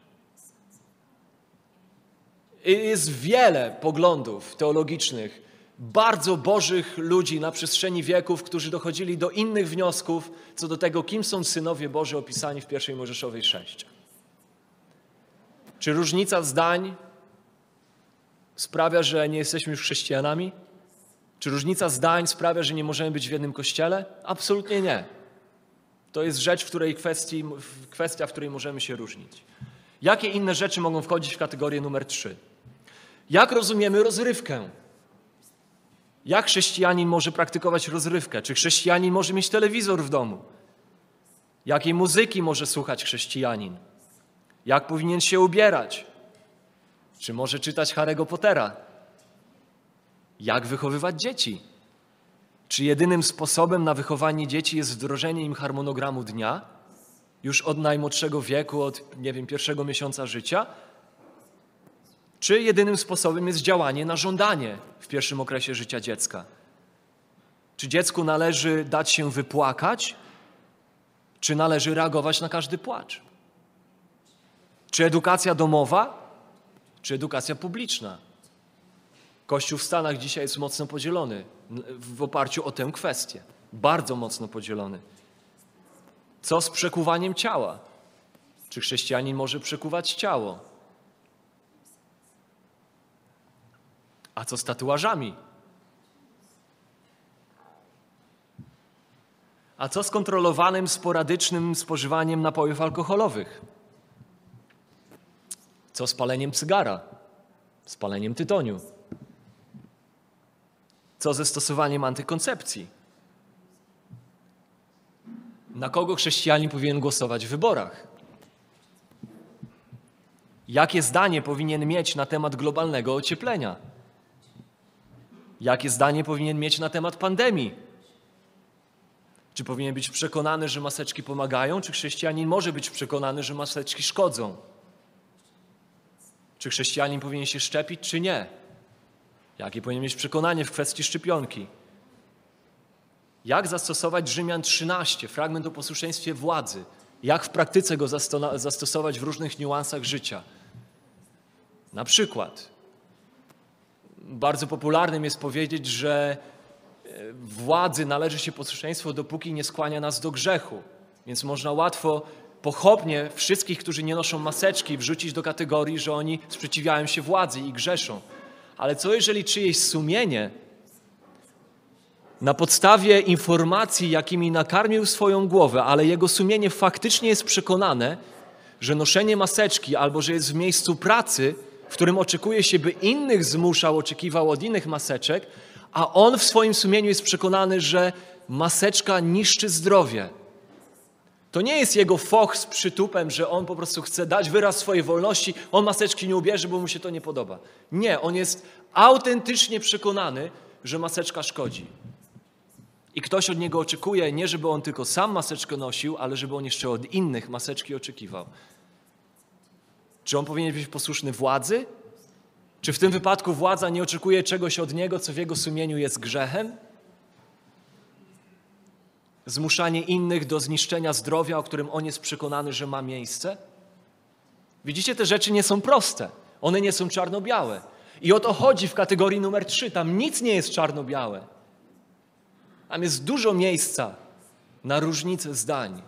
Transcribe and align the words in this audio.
Jest 2.65 3.13
wiele 3.13 3.77
poglądów 3.81 4.57
teologicznych, 4.57 5.43
bardzo 5.79 6.37
bożych 6.37 6.99
ludzi 6.99 7.41
na 7.41 7.51
przestrzeni 7.51 8.03
wieków, 8.03 8.43
którzy 8.43 8.71
dochodzili 8.71 9.19
do 9.19 9.31
innych 9.31 9.69
wniosków 9.69 10.31
co 10.57 10.69
do 10.69 10.77
tego, 10.77 11.03
kim 11.03 11.25
są 11.25 11.45
synowie 11.45 11.89
Boży 11.89 12.19
opisani 12.19 12.61
w 12.61 12.67
pierwszej 12.67 12.95
Mojżeszowej 12.95 13.43
6. 13.43 13.87
Czy 15.79 15.93
różnica 15.93 16.43
zdań 16.43 16.95
sprawia, 18.57 19.03
że 19.03 19.29
nie 19.29 19.39
jesteśmy 19.39 19.71
już 19.71 19.81
chrześcijanami? 19.81 20.53
Czy 21.39 21.51
różnica 21.51 21.89
zdań 21.89 22.27
sprawia, 22.27 22.63
że 22.63 22.75
nie 22.75 22.85
możemy 22.85 23.11
być 23.11 23.29
w 23.29 23.33
jednym 23.33 23.53
kościele? 23.53 24.05
Absolutnie 24.25 24.83
nie. 24.83 25.05
To 26.13 26.23
jest 26.23 26.39
rzecz, 26.39 26.65
w 26.65 26.67
której 26.67 26.95
kwestii, 26.95 27.45
kwestia, 27.91 28.27
w 28.27 28.33
której 28.33 28.51
możemy 28.51 28.81
się 28.81 28.97
różnić. 28.97 29.45
Jakie 30.03 30.29
inne 30.29 30.55
rzeczy 30.55 30.81
mogą 30.81 31.03
wchodzić 31.03 31.35
w 31.35 31.39
kategorię 31.39 31.81
numer 31.81 32.05
3? 32.05 32.37
Jak 33.31 33.53
rozumiemy 33.53 34.03
rozrywkę? 34.03 34.69
Jak 36.25 36.47
chrześcijanin 36.47 37.09
może 37.09 37.33
praktykować 37.33 37.89
rozrywkę? 37.89 38.43
Czy 38.43 38.55
chrześcijanin 38.55 39.13
może 39.13 39.33
mieć 39.33 39.49
telewizor 39.49 40.03
w 40.03 40.09
domu? 40.09 40.45
Jakiej 41.67 41.95
muzyki 41.95 42.43
może 42.43 42.67
słuchać 42.67 43.05
chrześcijanin? 43.05 43.77
Jak 44.67 44.87
powinien 44.87 45.21
się 45.21 45.41
ubierać? 45.41 46.07
Czy 47.19 47.35
może 47.35 47.59
czytać 47.59 47.95
Harry'ego 47.95 48.27
Pottera? 48.27 48.77
Jak 50.41 50.67
wychowywać 50.67 51.21
dzieci? 51.21 51.63
Czy 52.69 52.85
jedynym 52.85 53.23
sposobem 53.23 53.85
na 53.85 53.95
wychowanie 53.95 54.47
dzieci 54.47 54.77
jest 54.77 54.95
wdrożenie 54.95 55.43
im 55.43 55.55
harmonogramu 55.55 56.25
dnia, 56.25 56.61
już 57.43 57.63
od 57.63 57.79
najmłodszego 57.79 58.43
wieku, 58.43 58.83
od 58.83 59.17
nie 59.17 59.33
wiem, 59.33 59.47
pierwszego 59.47 59.85
miesiąca 59.85 60.27
życia? 60.27 60.67
Czy 62.41 62.61
jedynym 62.61 62.97
sposobem 62.97 63.47
jest 63.47 63.59
działanie 63.59 64.07
na 64.07 64.17
żądanie 64.17 64.79
w 65.01 65.09
pierwszym 65.09 65.41
okresie 65.41 65.75
życia 65.75 66.01
dziecka? 66.01 66.45
Czy 67.77 67.89
dziecku 67.89 68.25
należy 68.25 68.85
dać 68.85 69.11
się 69.11 69.31
wypłakać, 69.31 70.17
czy 71.41 71.57
należy 71.57 71.95
reagować 71.95 72.41
na 72.41 72.49
każdy 72.49 72.79
płacz? 72.79 73.23
Czy 74.91 75.05
edukacja 75.05 75.55
domowa, 75.55 76.33
czy 77.03 77.15
edukacja 77.15 77.55
publiczna? 77.55 78.19
Kościół 79.47 79.79
w 79.79 79.83
Stanach 79.83 80.19
dzisiaj 80.19 80.45
jest 80.45 80.59
mocno 80.59 80.87
podzielony 80.87 81.45
w 81.99 82.23
oparciu 82.23 82.65
o 82.65 82.73
tę 82.73 82.91
kwestię. 82.93 83.43
Bardzo 83.73 84.17
mocno 84.17 84.49
podzielony. 84.49 85.01
Co 86.43 86.61
z 86.61 86.71
przekuwaniem 86.71 87.35
ciała? 87.35 87.79
Czy 88.69 88.81
chrześcijanin 88.81 89.37
może 89.37 89.61
przekuwać 89.61 90.13
ciało? 90.13 90.68
A 94.39 94.45
co 94.45 94.57
z 94.57 94.65
tatuażami? 94.65 95.35
A 99.79 99.89
co 99.89 100.03
z 100.03 100.11
kontrolowanym, 100.11 100.89
sporadycznym 100.89 101.75
spożywaniem 101.75 102.43
napojów 102.43 102.81
alkoholowych? 102.81 103.61
Co 105.93 106.07
z 106.07 106.15
paleniem 106.15 106.53
cygara? 106.53 107.01
Z 107.87 107.97
paleniem 107.97 108.35
tytoniu? 108.35 108.81
Co 111.19 111.35
ze 111.35 111.45
stosowaniem 111.45 112.05
antykoncepcji? 112.05 112.87
Na 115.75 115.89
kogo 115.89 116.15
chrześcijanin 116.15 116.71
powinien 116.71 117.01
głosować 117.01 117.47
w 117.47 117.51
wyborach? 117.51 118.07
Jakie 120.69 121.03
zdanie 121.03 121.43
powinien 121.43 121.87
mieć 121.87 122.15
na 122.15 122.27
temat 122.27 122.57
globalnego 122.57 123.15
ocieplenia? 123.15 123.88
Jakie 125.61 125.91
zdanie 125.91 126.25
powinien 126.25 126.59
mieć 126.59 126.79
na 126.79 126.91
temat 126.91 127.17
pandemii? 127.17 127.75
Czy 129.55 129.65
powinien 129.65 129.95
być 129.95 130.11
przekonany, 130.11 130.69
że 130.69 130.81
maseczki 130.81 131.23
pomagają, 131.23 131.81
czy 131.81 131.93
chrześcijanin 131.93 132.49
może 132.49 132.73
być 132.73 132.91
przekonany, 132.91 133.43
że 133.43 133.55
maseczki 133.55 134.03
szkodzą? 134.03 134.57
Czy 136.59 136.71
chrześcijanin 136.71 137.21
powinien 137.21 137.47
się 137.47 137.61
szczepić, 137.61 138.01
czy 138.01 138.21
nie? 138.21 138.47
Jakie 139.59 139.83
powinien 139.83 140.03
mieć 140.03 140.17
przekonanie 140.17 140.65
w 140.65 140.71
kwestii 140.71 141.03
szczepionki? 141.03 141.67
Jak 143.45 143.67
zastosować 143.67 144.29
Rzymian 144.29 144.63
13, 144.63 145.29
fragment 145.29 145.67
o 145.67 145.71
posłuszeństwie 145.71 146.35
władzy? 146.35 146.85
Jak 147.23 147.45
w 147.45 147.49
praktyce 147.49 147.97
go 147.97 148.09
zastosować 148.59 149.21
w 149.21 149.23
różnych 149.23 149.59
niuansach 149.59 150.05
życia? 150.05 150.43
Na 151.93 152.05
przykład, 152.05 152.69
bardzo 154.23 154.67
popularnym 154.67 155.25
jest 155.25 155.41
powiedzieć, 155.41 155.87
że 155.87 156.37
e, 157.05 157.09
władzy 157.33 158.07
należy 158.07 158.39
się 158.39 158.53
posłuszeństwo, 158.53 159.13
dopóki 159.13 159.53
nie 159.53 159.65
skłania 159.65 160.01
nas 160.01 160.21
do 160.21 160.31
grzechu. 160.31 160.83
Więc 161.27 161.45
można 161.45 161.73
łatwo 161.73 162.23
pochopnie 162.63 163.31
wszystkich, 163.35 163.79
którzy 163.79 164.03
nie 164.03 164.15
noszą 164.15 164.39
maseczki, 164.39 164.99
wrzucić 164.99 165.33
do 165.33 165.43
kategorii, 165.43 165.99
że 165.99 166.13
oni 166.13 166.39
sprzeciwiają 166.49 167.07
się 167.07 167.23
władzy 167.23 167.61
i 167.61 167.73
grzeszą. 167.73 168.21
Ale 168.77 168.97
co 168.97 169.15
jeżeli 169.15 169.45
czyjeś 169.45 169.79
sumienie 169.79 170.51
na 172.41 172.55
podstawie 172.55 173.21
informacji, 173.21 174.11
jakimi 174.11 174.51
nakarmił 174.51 175.07
swoją 175.07 175.49
głowę, 175.49 175.85
ale 175.85 176.07
jego 176.07 176.29
sumienie 176.29 176.71
faktycznie 176.71 177.29
jest 177.29 177.45
przekonane, 177.45 178.17
że 178.81 178.95
noszenie 178.95 179.37
maseczki 179.37 179.97
albo 179.97 180.23
że 180.23 180.33
jest 180.33 180.53
w 180.53 180.55
miejscu 180.55 180.97
pracy, 180.97 181.55
w 181.89 181.93
którym 181.93 182.19
oczekuje 182.19 182.63
się, 182.63 182.79
by 182.79 182.91
innych 182.91 183.45
zmuszał, 183.45 183.99
oczekiwał 183.99 184.51
od 184.51 184.63
innych 184.63 184.87
maseczek, 184.87 185.47
a 185.93 186.13
on 186.13 186.39
w 186.39 186.43
swoim 186.43 186.75
sumieniu 186.75 187.09
jest 187.09 187.23
przekonany, 187.23 187.81
że 187.81 188.13
maseczka 188.49 189.21
niszczy 189.21 189.69
zdrowie. 189.69 190.29
To 191.53 191.61
nie 191.61 191.77
jest 191.79 191.97
jego 191.97 192.19
foch 192.19 192.57
z 192.57 192.67
przytupem, 192.67 193.31
że 193.31 193.49
on 193.49 193.67
po 193.67 193.77
prostu 193.77 194.03
chce 194.03 194.27
dać 194.27 194.51
wyraz 194.51 194.79
swojej 194.79 195.03
wolności, 195.03 195.55
on 195.73 195.85
maseczki 195.85 196.29
nie 196.29 196.37
ubierze, 196.37 196.69
bo 196.69 196.79
mu 196.79 196.89
się 196.89 197.01
to 197.01 197.11
nie 197.11 197.21
podoba. 197.21 197.59
Nie, 197.93 198.21
on 198.21 198.35
jest 198.35 198.67
autentycznie 198.93 199.81
przekonany, 199.81 200.51
że 200.85 200.99
maseczka 200.99 201.43
szkodzi. 201.43 201.87
I 203.15 203.21
ktoś 203.21 203.51
od 203.51 203.59
niego 203.59 203.79
oczekuje 203.79 204.33
nie, 204.33 204.49
żeby 204.49 204.69
on 204.69 204.83
tylko 204.83 205.05
sam 205.05 205.33
maseczkę 205.33 205.77
nosił, 205.77 206.17
ale 206.17 206.37
żeby 206.37 206.57
on 206.57 206.65
jeszcze 206.65 206.91
od 206.91 207.15
innych 207.15 207.49
maseczki 207.49 207.95
oczekiwał. 207.95 208.47
Czy 210.29 210.39
on 210.39 210.45
powinien 210.45 210.75
być 210.75 210.87
posłuszny 210.87 211.33
władzy? 211.33 211.87
Czy 212.81 212.93
w 212.93 212.99
tym 212.99 213.11
wypadku 213.11 213.53
władza 213.53 213.89
nie 213.89 214.03
oczekuje 214.03 214.43
czegoś 214.43 214.79
od 214.79 214.95
niego, 214.95 215.19
co 215.19 215.33
w 215.33 215.37
jego 215.37 215.57
sumieniu 215.57 215.99
jest 215.99 216.19
grzechem? 216.19 216.77
Zmuszanie 219.47 220.01
innych 220.01 220.47
do 220.47 220.61
zniszczenia 220.61 221.13
zdrowia, 221.13 221.59
o 221.59 221.63
którym 221.63 221.91
on 221.91 222.05
jest 222.05 222.21
przekonany, 222.21 222.73
że 222.73 222.87
ma 222.87 223.03
miejsce? 223.03 223.57
Widzicie, 224.85 225.15
te 225.15 225.27
rzeczy 225.27 225.53
nie 225.53 225.63
są 225.63 225.81
proste. 225.81 226.29
One 226.61 226.81
nie 226.81 226.93
są 226.93 227.09
czarno-białe. 227.09 227.81
I 228.23 228.33
o 228.33 228.41
to 228.41 228.53
chodzi 228.53 228.89
w 228.89 228.95
kategorii 228.95 229.41
numer 229.41 229.65
trzy. 229.65 229.91
Tam 229.91 230.19
nic 230.19 230.43
nie 230.43 230.55
jest 230.55 230.71
czarno-białe. 230.71 231.47
Tam 232.89 233.03
jest 233.03 233.25
dużo 233.25 233.55
miejsca 233.55 234.15
na 234.85 235.01
różnice 235.01 235.55
zdań. 235.55 236.03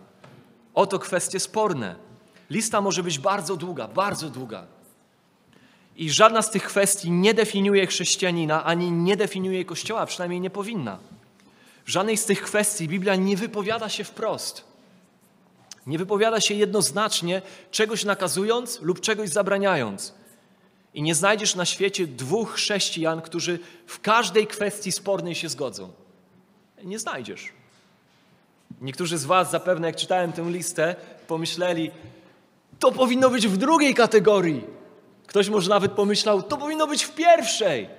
Oto 0.73 0.99
kwestie 0.99 1.39
sporne. 1.39 2.10
Lista 2.51 2.81
może 2.81 3.03
być 3.03 3.19
bardzo 3.19 3.55
długa, 3.55 3.87
bardzo 3.87 4.29
długa. 4.29 4.67
I 5.95 6.09
żadna 6.09 6.41
z 6.41 6.51
tych 6.51 6.63
kwestii 6.63 7.11
nie 7.11 7.33
definiuje 7.33 7.87
chrześcijanina, 7.87 8.63
ani 8.63 8.91
nie 8.91 9.17
definiuje 9.17 9.65
Kościoła, 9.65 10.05
przynajmniej 10.05 10.41
nie 10.41 10.49
powinna. 10.49 10.97
W 11.85 11.89
żadnej 11.89 12.17
z 12.17 12.25
tych 12.25 12.41
kwestii 12.41 12.87
Biblia 12.87 13.15
nie 13.15 13.37
wypowiada 13.37 13.89
się 13.89 14.03
wprost. 14.03 14.63
Nie 15.87 15.97
wypowiada 15.97 16.41
się 16.41 16.53
jednoznacznie, 16.53 17.41
czegoś 17.71 18.05
nakazując 18.05 18.81
lub 18.81 18.99
czegoś 18.99 19.29
zabraniając. 19.29 20.13
I 20.93 21.01
nie 21.01 21.15
znajdziesz 21.15 21.55
na 21.55 21.65
świecie 21.65 22.07
dwóch 22.07 22.53
chrześcijan, 22.53 23.21
którzy 23.21 23.59
w 23.87 23.99
każdej 23.99 24.47
kwestii 24.47 24.91
spornej 24.91 25.35
się 25.35 25.49
zgodzą. 25.49 25.91
Nie 26.83 26.99
znajdziesz. 26.99 27.49
Niektórzy 28.81 29.17
z 29.17 29.25
Was 29.25 29.51
zapewne, 29.51 29.87
jak 29.87 29.95
czytałem 29.95 30.33
tę 30.33 30.41
listę, 30.49 30.95
pomyśleli, 31.27 31.91
to 32.81 32.91
powinno 32.91 33.29
być 33.29 33.47
w 33.47 33.57
drugiej 33.57 33.93
kategorii. 33.93 34.63
Ktoś 35.27 35.49
może 35.49 35.69
nawet 35.69 35.91
pomyślał, 35.91 36.43
to 36.43 36.57
powinno 36.57 36.87
być 36.87 37.03
w 37.03 37.15
pierwszej. 37.15 37.89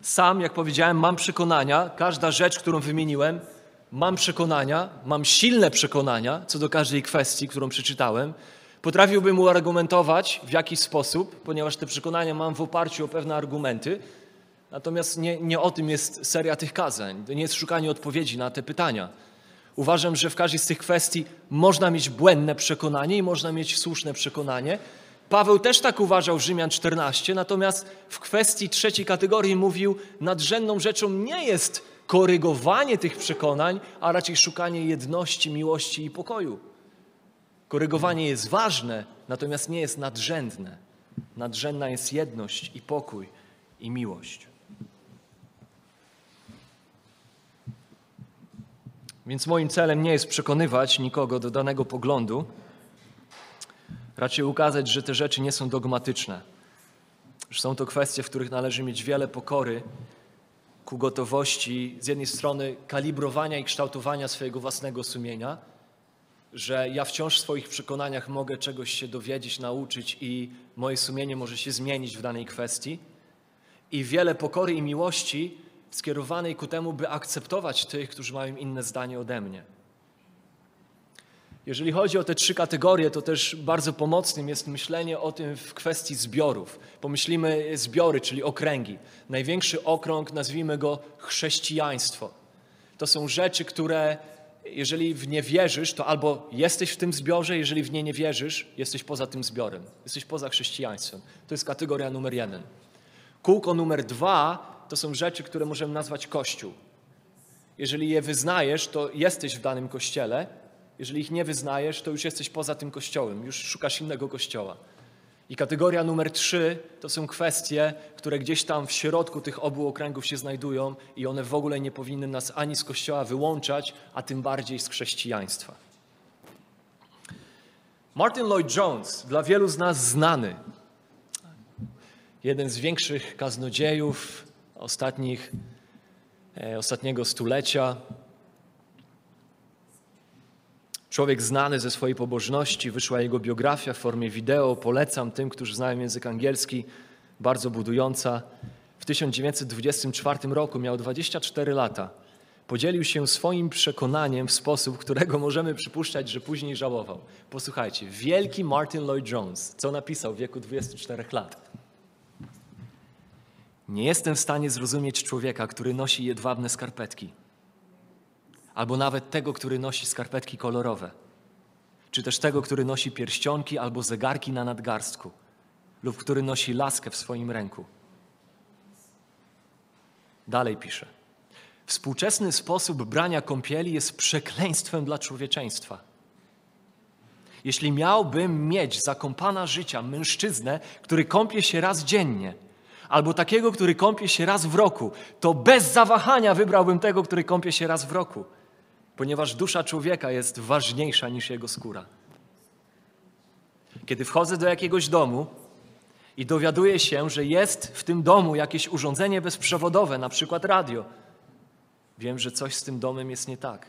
Sam, 0.00 0.40
jak 0.40 0.52
powiedziałem, 0.52 0.98
mam 0.98 1.16
przekonania, 1.16 1.90
każda 1.96 2.30
rzecz, 2.30 2.58
którą 2.58 2.80
wymieniłem, 2.80 3.40
mam 3.92 4.16
przekonania, 4.16 4.88
mam 5.04 5.24
silne 5.24 5.70
przekonania 5.70 6.42
co 6.46 6.58
do 6.58 6.68
każdej 6.68 7.02
kwestii, 7.02 7.48
którą 7.48 7.68
przeczytałem. 7.68 8.32
Potrafiłbym 8.82 9.38
uargumentować 9.38 10.40
w 10.44 10.50
jakiś 10.50 10.78
sposób, 10.78 11.40
ponieważ 11.42 11.76
te 11.76 11.86
przekonania 11.86 12.34
mam 12.34 12.54
w 12.54 12.60
oparciu 12.60 13.04
o 13.04 13.08
pewne 13.08 13.36
argumenty. 13.36 13.98
Natomiast 14.70 15.18
nie, 15.18 15.40
nie 15.40 15.60
o 15.60 15.70
tym 15.70 15.90
jest 15.90 16.26
seria 16.26 16.56
tych 16.56 16.72
kazań. 16.72 17.24
To 17.26 17.32
nie 17.32 17.42
jest 17.42 17.54
szukanie 17.54 17.90
odpowiedzi 17.90 18.38
na 18.38 18.50
te 18.50 18.62
pytania. 18.62 19.08
Uważam, 19.76 20.16
że 20.16 20.30
w 20.30 20.34
każdej 20.34 20.58
z 20.58 20.66
tych 20.66 20.78
kwestii 20.78 21.24
można 21.50 21.90
mieć 21.90 22.10
błędne 22.10 22.54
przekonanie 22.54 23.16
i 23.16 23.22
można 23.22 23.52
mieć 23.52 23.78
słuszne 23.78 24.12
przekonanie. 24.12 24.78
Paweł 25.28 25.58
też 25.58 25.80
tak 25.80 26.00
uważał 26.00 26.38
w 26.38 26.42
Rzymian 26.42 26.70
14, 26.70 27.34
natomiast 27.34 27.86
w 28.08 28.20
kwestii 28.20 28.68
trzeciej 28.68 29.04
kategorii 29.04 29.56
mówił, 29.56 29.96
nadrzędną 30.20 30.80
rzeczą 30.80 31.10
nie 31.10 31.44
jest 31.44 31.82
korygowanie 32.06 32.98
tych 32.98 33.16
przekonań, 33.16 33.80
a 34.00 34.12
raczej 34.12 34.36
szukanie 34.36 34.84
jedności, 34.84 35.50
miłości 35.50 36.04
i 36.04 36.10
pokoju. 36.10 36.58
Korygowanie 37.68 38.28
jest 38.28 38.48
ważne, 38.48 39.04
natomiast 39.28 39.68
nie 39.68 39.80
jest 39.80 39.98
nadrzędne. 39.98 40.76
Nadrzędna 41.36 41.88
jest 41.88 42.12
jedność 42.12 42.70
i 42.74 42.80
pokój 42.80 43.28
i 43.80 43.90
miłość. 43.90 44.46
Więc 49.26 49.46
moim 49.46 49.68
celem 49.68 50.02
nie 50.02 50.12
jest 50.12 50.28
przekonywać 50.28 50.98
nikogo 50.98 51.38
do 51.38 51.50
danego 51.50 51.84
poglądu, 51.84 52.44
Raczej 54.16 54.44
ukazać, 54.44 54.88
że 54.88 55.02
te 55.02 55.14
rzeczy 55.14 55.40
nie 55.40 55.52
są 55.52 55.68
dogmatyczne. 55.68 56.40
Że 57.50 57.60
są 57.60 57.76
to 57.76 57.86
kwestie, 57.86 58.22
w 58.22 58.30
których 58.30 58.50
należy 58.50 58.82
mieć 58.82 59.04
wiele 59.04 59.28
pokory 59.28 59.82
ku 60.84 60.98
gotowości 60.98 61.96
z 62.00 62.06
jednej 62.06 62.26
strony 62.26 62.76
kalibrowania 62.86 63.58
i 63.58 63.64
kształtowania 63.64 64.28
swojego 64.28 64.60
własnego 64.60 65.04
sumienia, 65.04 65.58
że 66.52 66.88
ja 66.88 67.04
wciąż 67.04 67.38
w 67.38 67.40
swoich 67.40 67.68
przekonaniach 67.68 68.28
mogę 68.28 68.56
czegoś 68.56 68.90
się 68.90 69.08
dowiedzieć, 69.08 69.58
nauczyć 69.58 70.18
i 70.20 70.50
moje 70.76 70.96
sumienie 70.96 71.36
może 71.36 71.56
się 71.56 71.72
zmienić 71.72 72.16
w 72.16 72.22
danej 72.22 72.46
kwestii. 72.46 72.98
I 73.92 74.04
wiele 74.04 74.34
pokory 74.34 74.72
i 74.72 74.82
miłości 74.82 75.58
skierowanej 75.96 76.56
ku 76.56 76.66
temu, 76.66 76.92
by 76.92 77.08
akceptować 77.08 77.86
tych, 77.86 78.10
którzy 78.10 78.32
mają 78.32 78.56
inne 78.56 78.82
zdanie 78.82 79.20
ode 79.20 79.40
mnie. 79.40 79.62
Jeżeli 81.66 81.92
chodzi 81.92 82.18
o 82.18 82.24
te 82.24 82.34
trzy 82.34 82.54
kategorie, 82.54 83.10
to 83.10 83.22
też 83.22 83.56
bardzo 83.56 83.92
pomocnym 83.92 84.48
jest 84.48 84.66
myślenie 84.66 85.18
o 85.18 85.32
tym 85.32 85.56
w 85.56 85.74
kwestii 85.74 86.14
zbiorów. 86.14 86.78
Pomyślimy 87.00 87.76
zbiory, 87.78 88.20
czyli 88.20 88.42
okręgi. 88.42 88.98
Największy 89.28 89.84
okrąg, 89.84 90.32
nazwijmy 90.32 90.78
go 90.78 90.98
chrześcijaństwo. 91.18 92.30
To 92.98 93.06
są 93.06 93.28
rzeczy, 93.28 93.64
które 93.64 94.16
jeżeli 94.64 95.14
w 95.14 95.28
nie 95.28 95.42
wierzysz, 95.42 95.94
to 95.94 96.06
albo 96.06 96.48
jesteś 96.52 96.90
w 96.90 96.96
tym 96.96 97.12
zbiorze, 97.12 97.58
jeżeli 97.58 97.82
w 97.82 97.92
nie 97.92 98.02
nie 98.02 98.12
wierzysz, 98.12 98.66
jesteś 98.76 99.04
poza 99.04 99.26
tym 99.26 99.44
zbiorem. 99.44 99.82
Jesteś 100.04 100.24
poza 100.24 100.48
chrześcijaństwem. 100.48 101.20
To 101.48 101.54
jest 101.54 101.64
kategoria 101.64 102.10
numer 102.10 102.34
jeden. 102.34 102.62
Kółko 103.42 103.74
numer 103.74 104.04
dwa 104.04 104.75
to 104.88 104.96
są 104.96 105.14
rzeczy, 105.14 105.42
które 105.42 105.66
możemy 105.66 105.94
nazwać 105.94 106.26
Kościół. 106.26 106.72
Jeżeli 107.78 108.08
je 108.08 108.22
wyznajesz, 108.22 108.88
to 108.88 109.10
jesteś 109.14 109.56
w 109.56 109.60
danym 109.60 109.88
kościele. 109.88 110.46
Jeżeli 110.98 111.20
ich 111.20 111.30
nie 111.30 111.44
wyznajesz, 111.44 112.02
to 112.02 112.10
już 112.10 112.24
jesteś 112.24 112.50
poza 112.50 112.74
tym 112.74 112.90
kościołem, 112.90 113.44
już 113.44 113.56
szukasz 113.56 114.00
innego 114.00 114.28
kościoła. 114.28 114.76
I 115.48 115.56
kategoria 115.56 116.04
numer 116.04 116.30
trzy 116.30 116.78
to 117.00 117.08
są 117.08 117.26
kwestie, 117.26 117.94
które 118.16 118.38
gdzieś 118.38 118.64
tam 118.64 118.86
w 118.86 118.92
środku 118.92 119.40
tych 119.40 119.64
obu 119.64 119.88
okręgów 119.88 120.26
się 120.26 120.36
znajdują 120.36 120.94
i 121.16 121.26
one 121.26 121.42
w 121.44 121.54
ogóle 121.54 121.80
nie 121.80 121.90
powinny 121.90 122.26
nas 122.26 122.52
ani 122.54 122.76
z 122.76 122.84
kościoła 122.84 123.24
wyłączać, 123.24 123.94
a 124.14 124.22
tym 124.22 124.42
bardziej 124.42 124.78
z 124.78 124.88
chrześcijaństwa. 124.88 125.74
Martin 128.14 128.44
Lloyd 128.44 128.76
Jones, 128.76 129.26
dla 129.26 129.42
wielu 129.42 129.68
z 129.68 129.78
nas 129.78 130.08
znany, 130.08 130.56
jeden 132.44 132.70
z 132.70 132.78
większych 132.78 133.36
kaznodziejów 133.36 134.45
ostatnich, 134.78 135.52
e, 136.56 136.78
ostatniego 136.78 137.24
stulecia, 137.24 137.96
Człowiek 141.10 141.42
znany 141.42 141.80
ze 141.80 141.90
swojej 141.90 142.14
pobożności, 142.14 142.90
wyszła 142.90 143.20
jego 143.20 143.38
biografia 143.38 143.92
w 143.92 143.98
formie 143.98 144.30
wideo. 144.30 144.76
Polecam 144.76 145.32
tym, 145.32 145.48
którzy 145.48 145.74
znają 145.74 145.98
język 145.98 146.26
angielski, 146.26 146.84
bardzo 147.40 147.70
budująca. 147.70 148.42
W 148.98 149.04
1924 149.04 150.54
roku 150.54 150.78
miał 150.78 150.96
24 150.96 151.72
lata. 151.72 152.10
Podzielił 152.66 153.04
się 153.04 153.26
swoim 153.26 153.68
przekonaniem 153.68 154.48
w 154.48 154.52
sposób, 154.52 154.98
którego 154.98 155.38
możemy 155.38 155.74
przypuszczać, 155.74 156.28
że 156.28 156.40
później 156.40 156.76
żałował. 156.76 157.20
Posłuchajcie, 157.50 158.06
wielki 158.06 158.64
Martin 158.64 159.00
Lloyd 159.00 159.30
Jones, 159.30 159.74
co 159.76 159.92
napisał 159.92 160.34
w 160.34 160.36
wieku 160.36 160.60
24 160.60 161.24
lat. 161.32 161.70
Nie 163.88 164.04
jestem 164.04 164.34
w 164.34 164.40
stanie 164.40 164.70
zrozumieć 164.70 165.24
człowieka, 165.24 165.66
który 165.66 165.94
nosi 165.94 166.24
jedwabne 166.24 166.68
skarpetki 166.68 167.32
albo 168.76 168.96
nawet 168.96 169.30
tego, 169.30 169.52
który 169.52 169.78
nosi 169.78 170.06
skarpetki 170.06 170.58
kolorowe, 170.58 171.10
czy 172.10 172.22
też 172.22 172.38
tego, 172.38 172.62
który 172.62 172.84
nosi 172.84 173.10
pierścionki 173.10 173.78
albo 173.78 174.02
zegarki 174.02 174.52
na 174.52 174.64
nadgarstku, 174.64 175.30
lub 176.02 176.16
który 176.16 176.42
nosi 176.42 176.72
laskę 176.72 177.10
w 177.10 177.16
swoim 177.16 177.50
ręku. 177.50 177.84
Dalej 180.48 180.76
pisze. 180.76 181.06
Współczesny 181.86 182.52
sposób 182.52 183.02
brania 183.02 183.40
kąpieli 183.40 183.92
jest 183.92 184.16
przekleństwem 184.16 185.04
dla 185.04 185.18
człowieczeństwa. 185.18 186.00
Jeśli 187.64 187.92
miałbym 187.92 188.68
mieć 188.68 189.02
za 189.02 189.14
kompana 189.14 189.66
życia 189.66 190.02
mężczyznę, 190.02 190.80
który 191.02 191.24
kąpie 191.24 191.62
się 191.62 191.80
raz 191.80 192.04
dziennie, 192.04 192.54
albo 193.08 193.34
takiego, 193.34 193.72
który 193.72 193.94
kąpie 193.94 194.28
się 194.28 194.46
raz 194.46 194.66
w 194.66 194.74
roku, 194.74 195.12
to 195.40 195.54
bez 195.54 195.92
zawahania 195.92 196.54
wybrałbym 196.54 196.98
tego, 196.98 197.22
który 197.22 197.44
kąpie 197.44 197.72
się 197.72 197.86
raz 197.86 198.04
w 198.04 198.12
roku 198.12 198.44
ponieważ 199.16 199.54
dusza 199.54 199.84
człowieka 199.84 200.30
jest 200.30 200.58
ważniejsza 200.58 201.28
niż 201.28 201.50
jego 201.50 201.68
skóra. 201.68 202.06
Kiedy 204.06 204.24
wchodzę 204.24 204.56
do 204.56 204.68
jakiegoś 204.68 205.08
domu 205.08 205.46
i 206.36 206.46
dowiaduję 206.46 206.98
się, 206.98 207.30
że 207.30 207.44
jest 207.44 207.86
w 207.86 208.04
tym 208.04 208.22
domu 208.22 208.56
jakieś 208.56 208.88
urządzenie 208.88 209.40
bezprzewodowe, 209.40 210.18
na 210.18 210.28
przykład 210.28 210.64
radio, 210.64 211.04
wiem, 212.18 212.38
że 212.38 212.50
coś 212.50 212.74
z 212.74 212.82
tym 212.82 212.98
domem 212.98 213.30
jest 213.30 213.48
nie 213.48 213.56
tak. 213.56 213.86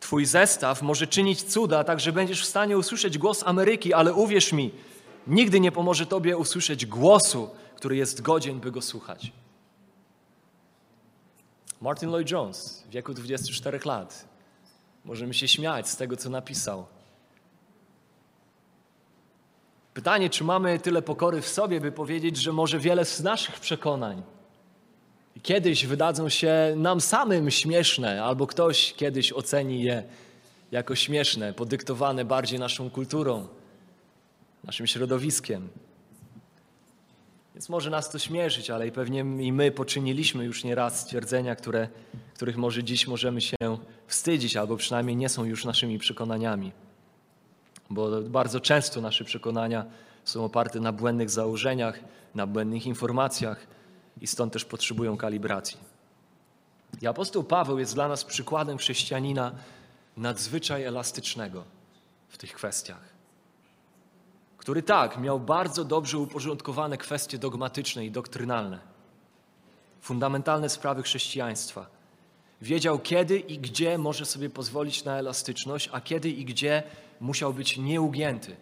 Twój 0.00 0.26
zestaw 0.26 0.82
może 0.82 1.06
czynić 1.06 1.42
cuda, 1.42 1.84
tak 1.84 2.00
że 2.00 2.12
będziesz 2.12 2.42
w 2.42 2.46
stanie 2.46 2.78
usłyszeć 2.78 3.18
głos 3.18 3.42
Ameryki, 3.46 3.94
ale 3.94 4.14
uwierz 4.14 4.52
mi, 4.52 4.70
nigdy 5.26 5.60
nie 5.60 5.72
pomoże 5.72 6.06
Tobie 6.06 6.36
usłyszeć 6.36 6.86
głosu, 6.86 7.50
który 7.76 7.96
jest 7.96 8.22
godzien, 8.22 8.60
by 8.60 8.70
go 8.72 8.82
słuchać. 8.82 9.32
Martin 11.80 12.08
Lloyd 12.08 12.30
Jones 12.30 12.82
w 12.88 12.90
wieku 12.90 13.14
24 13.14 13.80
lat. 13.84 14.28
Możemy 15.04 15.34
się 15.34 15.48
śmiać 15.48 15.88
z 15.88 15.96
tego, 15.96 16.16
co 16.16 16.30
napisał. 16.30 16.86
Pytanie, 19.94 20.30
czy 20.30 20.44
mamy 20.44 20.78
tyle 20.78 21.02
pokory 21.02 21.42
w 21.42 21.48
sobie, 21.48 21.80
by 21.80 21.92
powiedzieć, 21.92 22.36
że 22.36 22.52
może 22.52 22.78
wiele 22.78 23.04
z 23.04 23.20
naszych 23.20 23.60
przekonań 23.60 24.22
kiedyś 25.42 25.86
wydadzą 25.86 26.28
się 26.28 26.74
nam 26.76 27.00
samym 27.00 27.50
śmieszne, 27.50 28.24
albo 28.24 28.46
ktoś 28.46 28.92
kiedyś 28.92 29.32
oceni 29.32 29.82
je 29.82 30.02
jako 30.72 30.94
śmieszne, 30.94 31.52
podyktowane 31.52 32.24
bardziej 32.24 32.58
naszą 32.58 32.90
kulturą, 32.90 33.48
naszym 34.64 34.86
środowiskiem. 34.86 35.68
Więc 37.56 37.68
może 37.68 37.90
nas 37.90 38.10
to 38.10 38.18
śmieszyć, 38.18 38.70
ale 38.70 38.86
i 38.86 38.92
pewnie 38.92 39.20
i 39.20 39.52
my 39.52 39.70
poczyniliśmy 39.70 40.44
już 40.44 40.64
nieraz 40.64 41.00
stwierdzenia, 41.00 41.56
które, 41.56 41.88
których 42.34 42.56
może 42.56 42.84
dziś 42.84 43.06
możemy 43.06 43.40
się 43.40 43.56
wstydzić, 44.06 44.56
albo 44.56 44.76
przynajmniej 44.76 45.16
nie 45.16 45.28
są 45.28 45.44
już 45.44 45.64
naszymi 45.64 45.98
przekonaniami. 45.98 46.72
Bo 47.90 48.22
bardzo 48.22 48.60
często 48.60 49.00
nasze 49.00 49.24
przekonania 49.24 49.84
są 50.24 50.44
oparte 50.44 50.80
na 50.80 50.92
błędnych 50.92 51.30
założeniach, 51.30 52.00
na 52.34 52.46
błędnych 52.46 52.86
informacjach 52.86 53.66
i 54.20 54.26
stąd 54.26 54.52
też 54.52 54.64
potrzebują 54.64 55.16
kalibracji. 55.16 55.78
I 57.02 57.06
apostoł 57.06 57.44
Paweł 57.44 57.78
jest 57.78 57.94
dla 57.94 58.08
nas 58.08 58.24
przykładem 58.24 58.78
chrześcijanina 58.78 59.52
nadzwyczaj 60.16 60.84
elastycznego 60.84 61.64
w 62.28 62.38
tych 62.38 62.52
kwestiach 62.52 63.15
który 64.66 64.82
tak, 64.82 65.18
miał 65.18 65.40
bardzo 65.40 65.84
dobrze 65.84 66.18
uporządkowane 66.18 66.98
kwestie 66.98 67.38
dogmatyczne 67.38 68.06
i 68.06 68.10
doktrynalne, 68.10 68.78
fundamentalne 70.00 70.68
sprawy 70.68 71.02
chrześcijaństwa. 71.02 71.86
Wiedział, 72.62 72.98
kiedy 72.98 73.38
i 73.38 73.58
gdzie 73.58 73.98
może 73.98 74.24
sobie 74.24 74.50
pozwolić 74.50 75.04
na 75.04 75.18
elastyczność, 75.18 75.88
a 75.92 76.00
kiedy 76.00 76.30
i 76.30 76.44
gdzie 76.44 76.82
musiał 77.20 77.54
być 77.54 77.78
nieugięty. 77.78 78.56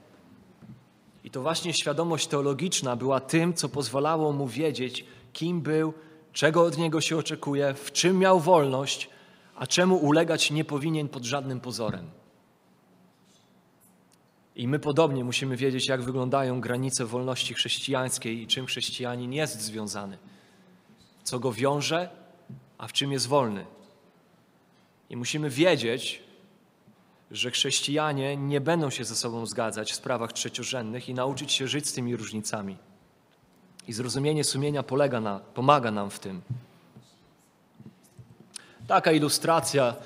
I 1.24 1.30
to 1.30 1.42
właśnie 1.42 1.72
świadomość 1.72 2.26
teologiczna 2.26 2.96
była 2.96 3.20
tym, 3.20 3.54
co 3.54 3.68
pozwalało 3.68 4.32
mu 4.32 4.48
wiedzieć, 4.48 5.04
kim 5.32 5.60
był, 5.60 5.94
czego 6.32 6.62
od 6.62 6.78
niego 6.78 7.00
się 7.00 7.16
oczekuje, 7.16 7.74
w 7.74 7.92
czym 7.92 8.18
miał 8.18 8.40
wolność, 8.40 9.10
a 9.56 9.66
czemu 9.66 9.96
ulegać 9.96 10.50
nie 10.50 10.64
powinien 10.64 11.08
pod 11.08 11.24
żadnym 11.24 11.60
pozorem. 11.60 12.23
I 14.56 14.68
my 14.68 14.78
podobnie 14.78 15.24
musimy 15.24 15.56
wiedzieć, 15.56 15.88
jak 15.88 16.02
wyglądają 16.02 16.60
granice 16.60 17.06
wolności 17.06 17.54
chrześcijańskiej 17.54 18.42
i 18.42 18.46
czym 18.46 18.66
chrześcijanin 18.66 19.32
jest 19.32 19.60
związany, 19.60 20.18
co 21.22 21.38
go 21.38 21.52
wiąże, 21.52 22.08
a 22.78 22.86
w 22.88 22.92
czym 22.92 23.12
jest 23.12 23.26
wolny. 23.26 23.66
I 25.10 25.16
musimy 25.16 25.50
wiedzieć, 25.50 26.22
że 27.30 27.50
chrześcijanie 27.50 28.36
nie 28.36 28.60
będą 28.60 28.90
się 28.90 29.04
ze 29.04 29.16
sobą 29.16 29.46
zgadzać 29.46 29.92
w 29.92 29.94
sprawach 29.94 30.32
trzeciorzędnych 30.32 31.08
i 31.08 31.14
nauczyć 31.14 31.52
się 31.52 31.68
żyć 31.68 31.88
z 31.88 31.92
tymi 31.92 32.16
różnicami. 32.16 32.76
I 33.88 33.92
zrozumienie 33.92 34.44
sumienia 34.44 34.82
polega 34.82 35.20
na, 35.20 35.38
pomaga 35.38 35.90
nam 35.90 36.10
w 36.10 36.18
tym. 36.18 36.42
Taka 38.86 39.12
ilustracja, 39.12 39.96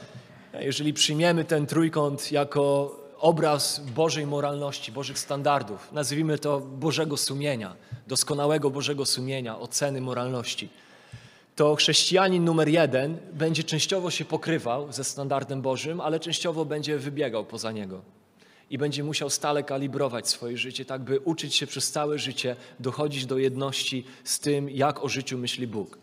jeżeli 0.60 0.92
przyjmiemy 0.92 1.44
ten 1.44 1.66
trójkąt 1.66 2.32
jako 2.32 2.94
obraz 3.20 3.80
Bożej 3.80 4.26
moralności, 4.26 4.92
Bożych 4.92 5.18
standardów, 5.18 5.92
nazwijmy 5.92 6.38
to 6.38 6.60
Bożego 6.60 7.16
sumienia, 7.16 7.76
doskonałego 8.06 8.70
Bożego 8.70 9.06
sumienia, 9.06 9.58
oceny 9.58 10.00
moralności, 10.00 10.68
to 11.56 11.76
chrześcijanin 11.76 12.44
numer 12.44 12.68
jeden 12.68 13.18
będzie 13.32 13.64
częściowo 13.64 14.10
się 14.10 14.24
pokrywał 14.24 14.92
ze 14.92 15.04
standardem 15.04 15.62
Bożym, 15.62 16.00
ale 16.00 16.20
częściowo 16.20 16.64
będzie 16.64 16.98
wybiegał 16.98 17.44
poza 17.44 17.72
niego. 17.72 18.00
i 18.70 18.78
będzie 18.78 19.04
musiał 19.04 19.30
stale 19.30 19.62
kalibrować 19.62 20.28
swoje 20.28 20.56
życie, 20.56 20.84
tak 20.84 21.02
by 21.02 21.20
uczyć 21.20 21.54
się 21.54 21.66
przez 21.66 21.90
całe 21.90 22.18
życie 22.18 22.56
dochodzić 22.80 23.26
do 23.26 23.38
jedności 23.38 24.04
z 24.24 24.40
tym, 24.40 24.70
jak 24.70 25.04
o 25.04 25.08
życiu 25.08 25.38
myśli 25.38 25.66
Bóg. 25.66 25.98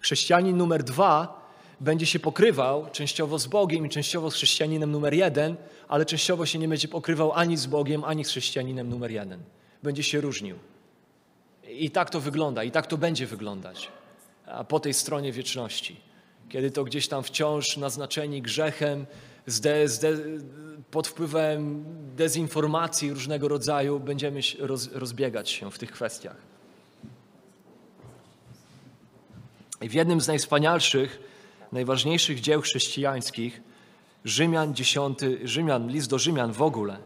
Chrześcijanin 0.00 0.56
numer 0.56 0.82
dwa 0.82 1.43
będzie 1.84 2.06
się 2.06 2.18
pokrywał 2.18 2.86
częściowo 2.92 3.38
z 3.38 3.46
Bogiem 3.46 3.86
i 3.86 3.88
częściowo 3.88 4.30
z 4.30 4.34
chrześcijaninem 4.34 4.90
numer 4.90 5.14
jeden, 5.14 5.56
ale 5.88 6.06
częściowo 6.06 6.46
się 6.46 6.58
nie 6.58 6.68
będzie 6.68 6.88
pokrywał 6.88 7.32
ani 7.32 7.56
z 7.56 7.66
Bogiem, 7.66 8.04
ani 8.04 8.24
z 8.24 8.28
chrześcijaninem 8.28 8.88
numer 8.88 9.10
jeden. 9.10 9.40
Będzie 9.82 10.02
się 10.02 10.20
różnił. 10.20 10.58
I 11.68 11.90
tak 11.90 12.10
to 12.10 12.20
wygląda, 12.20 12.64
i 12.64 12.70
tak 12.70 12.86
to 12.86 12.96
będzie 12.98 13.26
wyglądać 13.26 13.88
po 14.68 14.80
tej 14.80 14.94
stronie 14.94 15.32
wieczności. 15.32 16.00
Kiedy 16.48 16.70
to 16.70 16.84
gdzieś 16.84 17.08
tam 17.08 17.22
wciąż 17.22 17.76
naznaczeni 17.76 18.42
grzechem, 18.42 19.06
zde, 19.46 19.88
zde, 19.88 20.12
pod 20.90 21.08
wpływem 21.08 21.84
dezinformacji 22.16 23.10
różnego 23.10 23.48
rodzaju 23.48 24.00
będziemy 24.00 24.40
roz, 24.58 24.92
rozbiegać 24.92 25.50
się 25.50 25.70
w 25.70 25.78
tych 25.78 25.92
kwestiach. 25.92 26.36
I 29.80 29.88
w 29.88 29.94
jednym 29.94 30.20
z 30.20 30.28
najwspanialszych, 30.28 31.33
najważniejszych 31.74 32.40
dzieł 32.40 32.60
chrześcijańskich, 32.60 33.60
Rzymian 34.24 34.74
10, 34.74 35.18
Rzymian, 35.44 35.88
list 35.88 36.10
do 36.10 36.18
Rzymian 36.18 36.52
w 36.52 36.62
ogóle, 36.62 36.98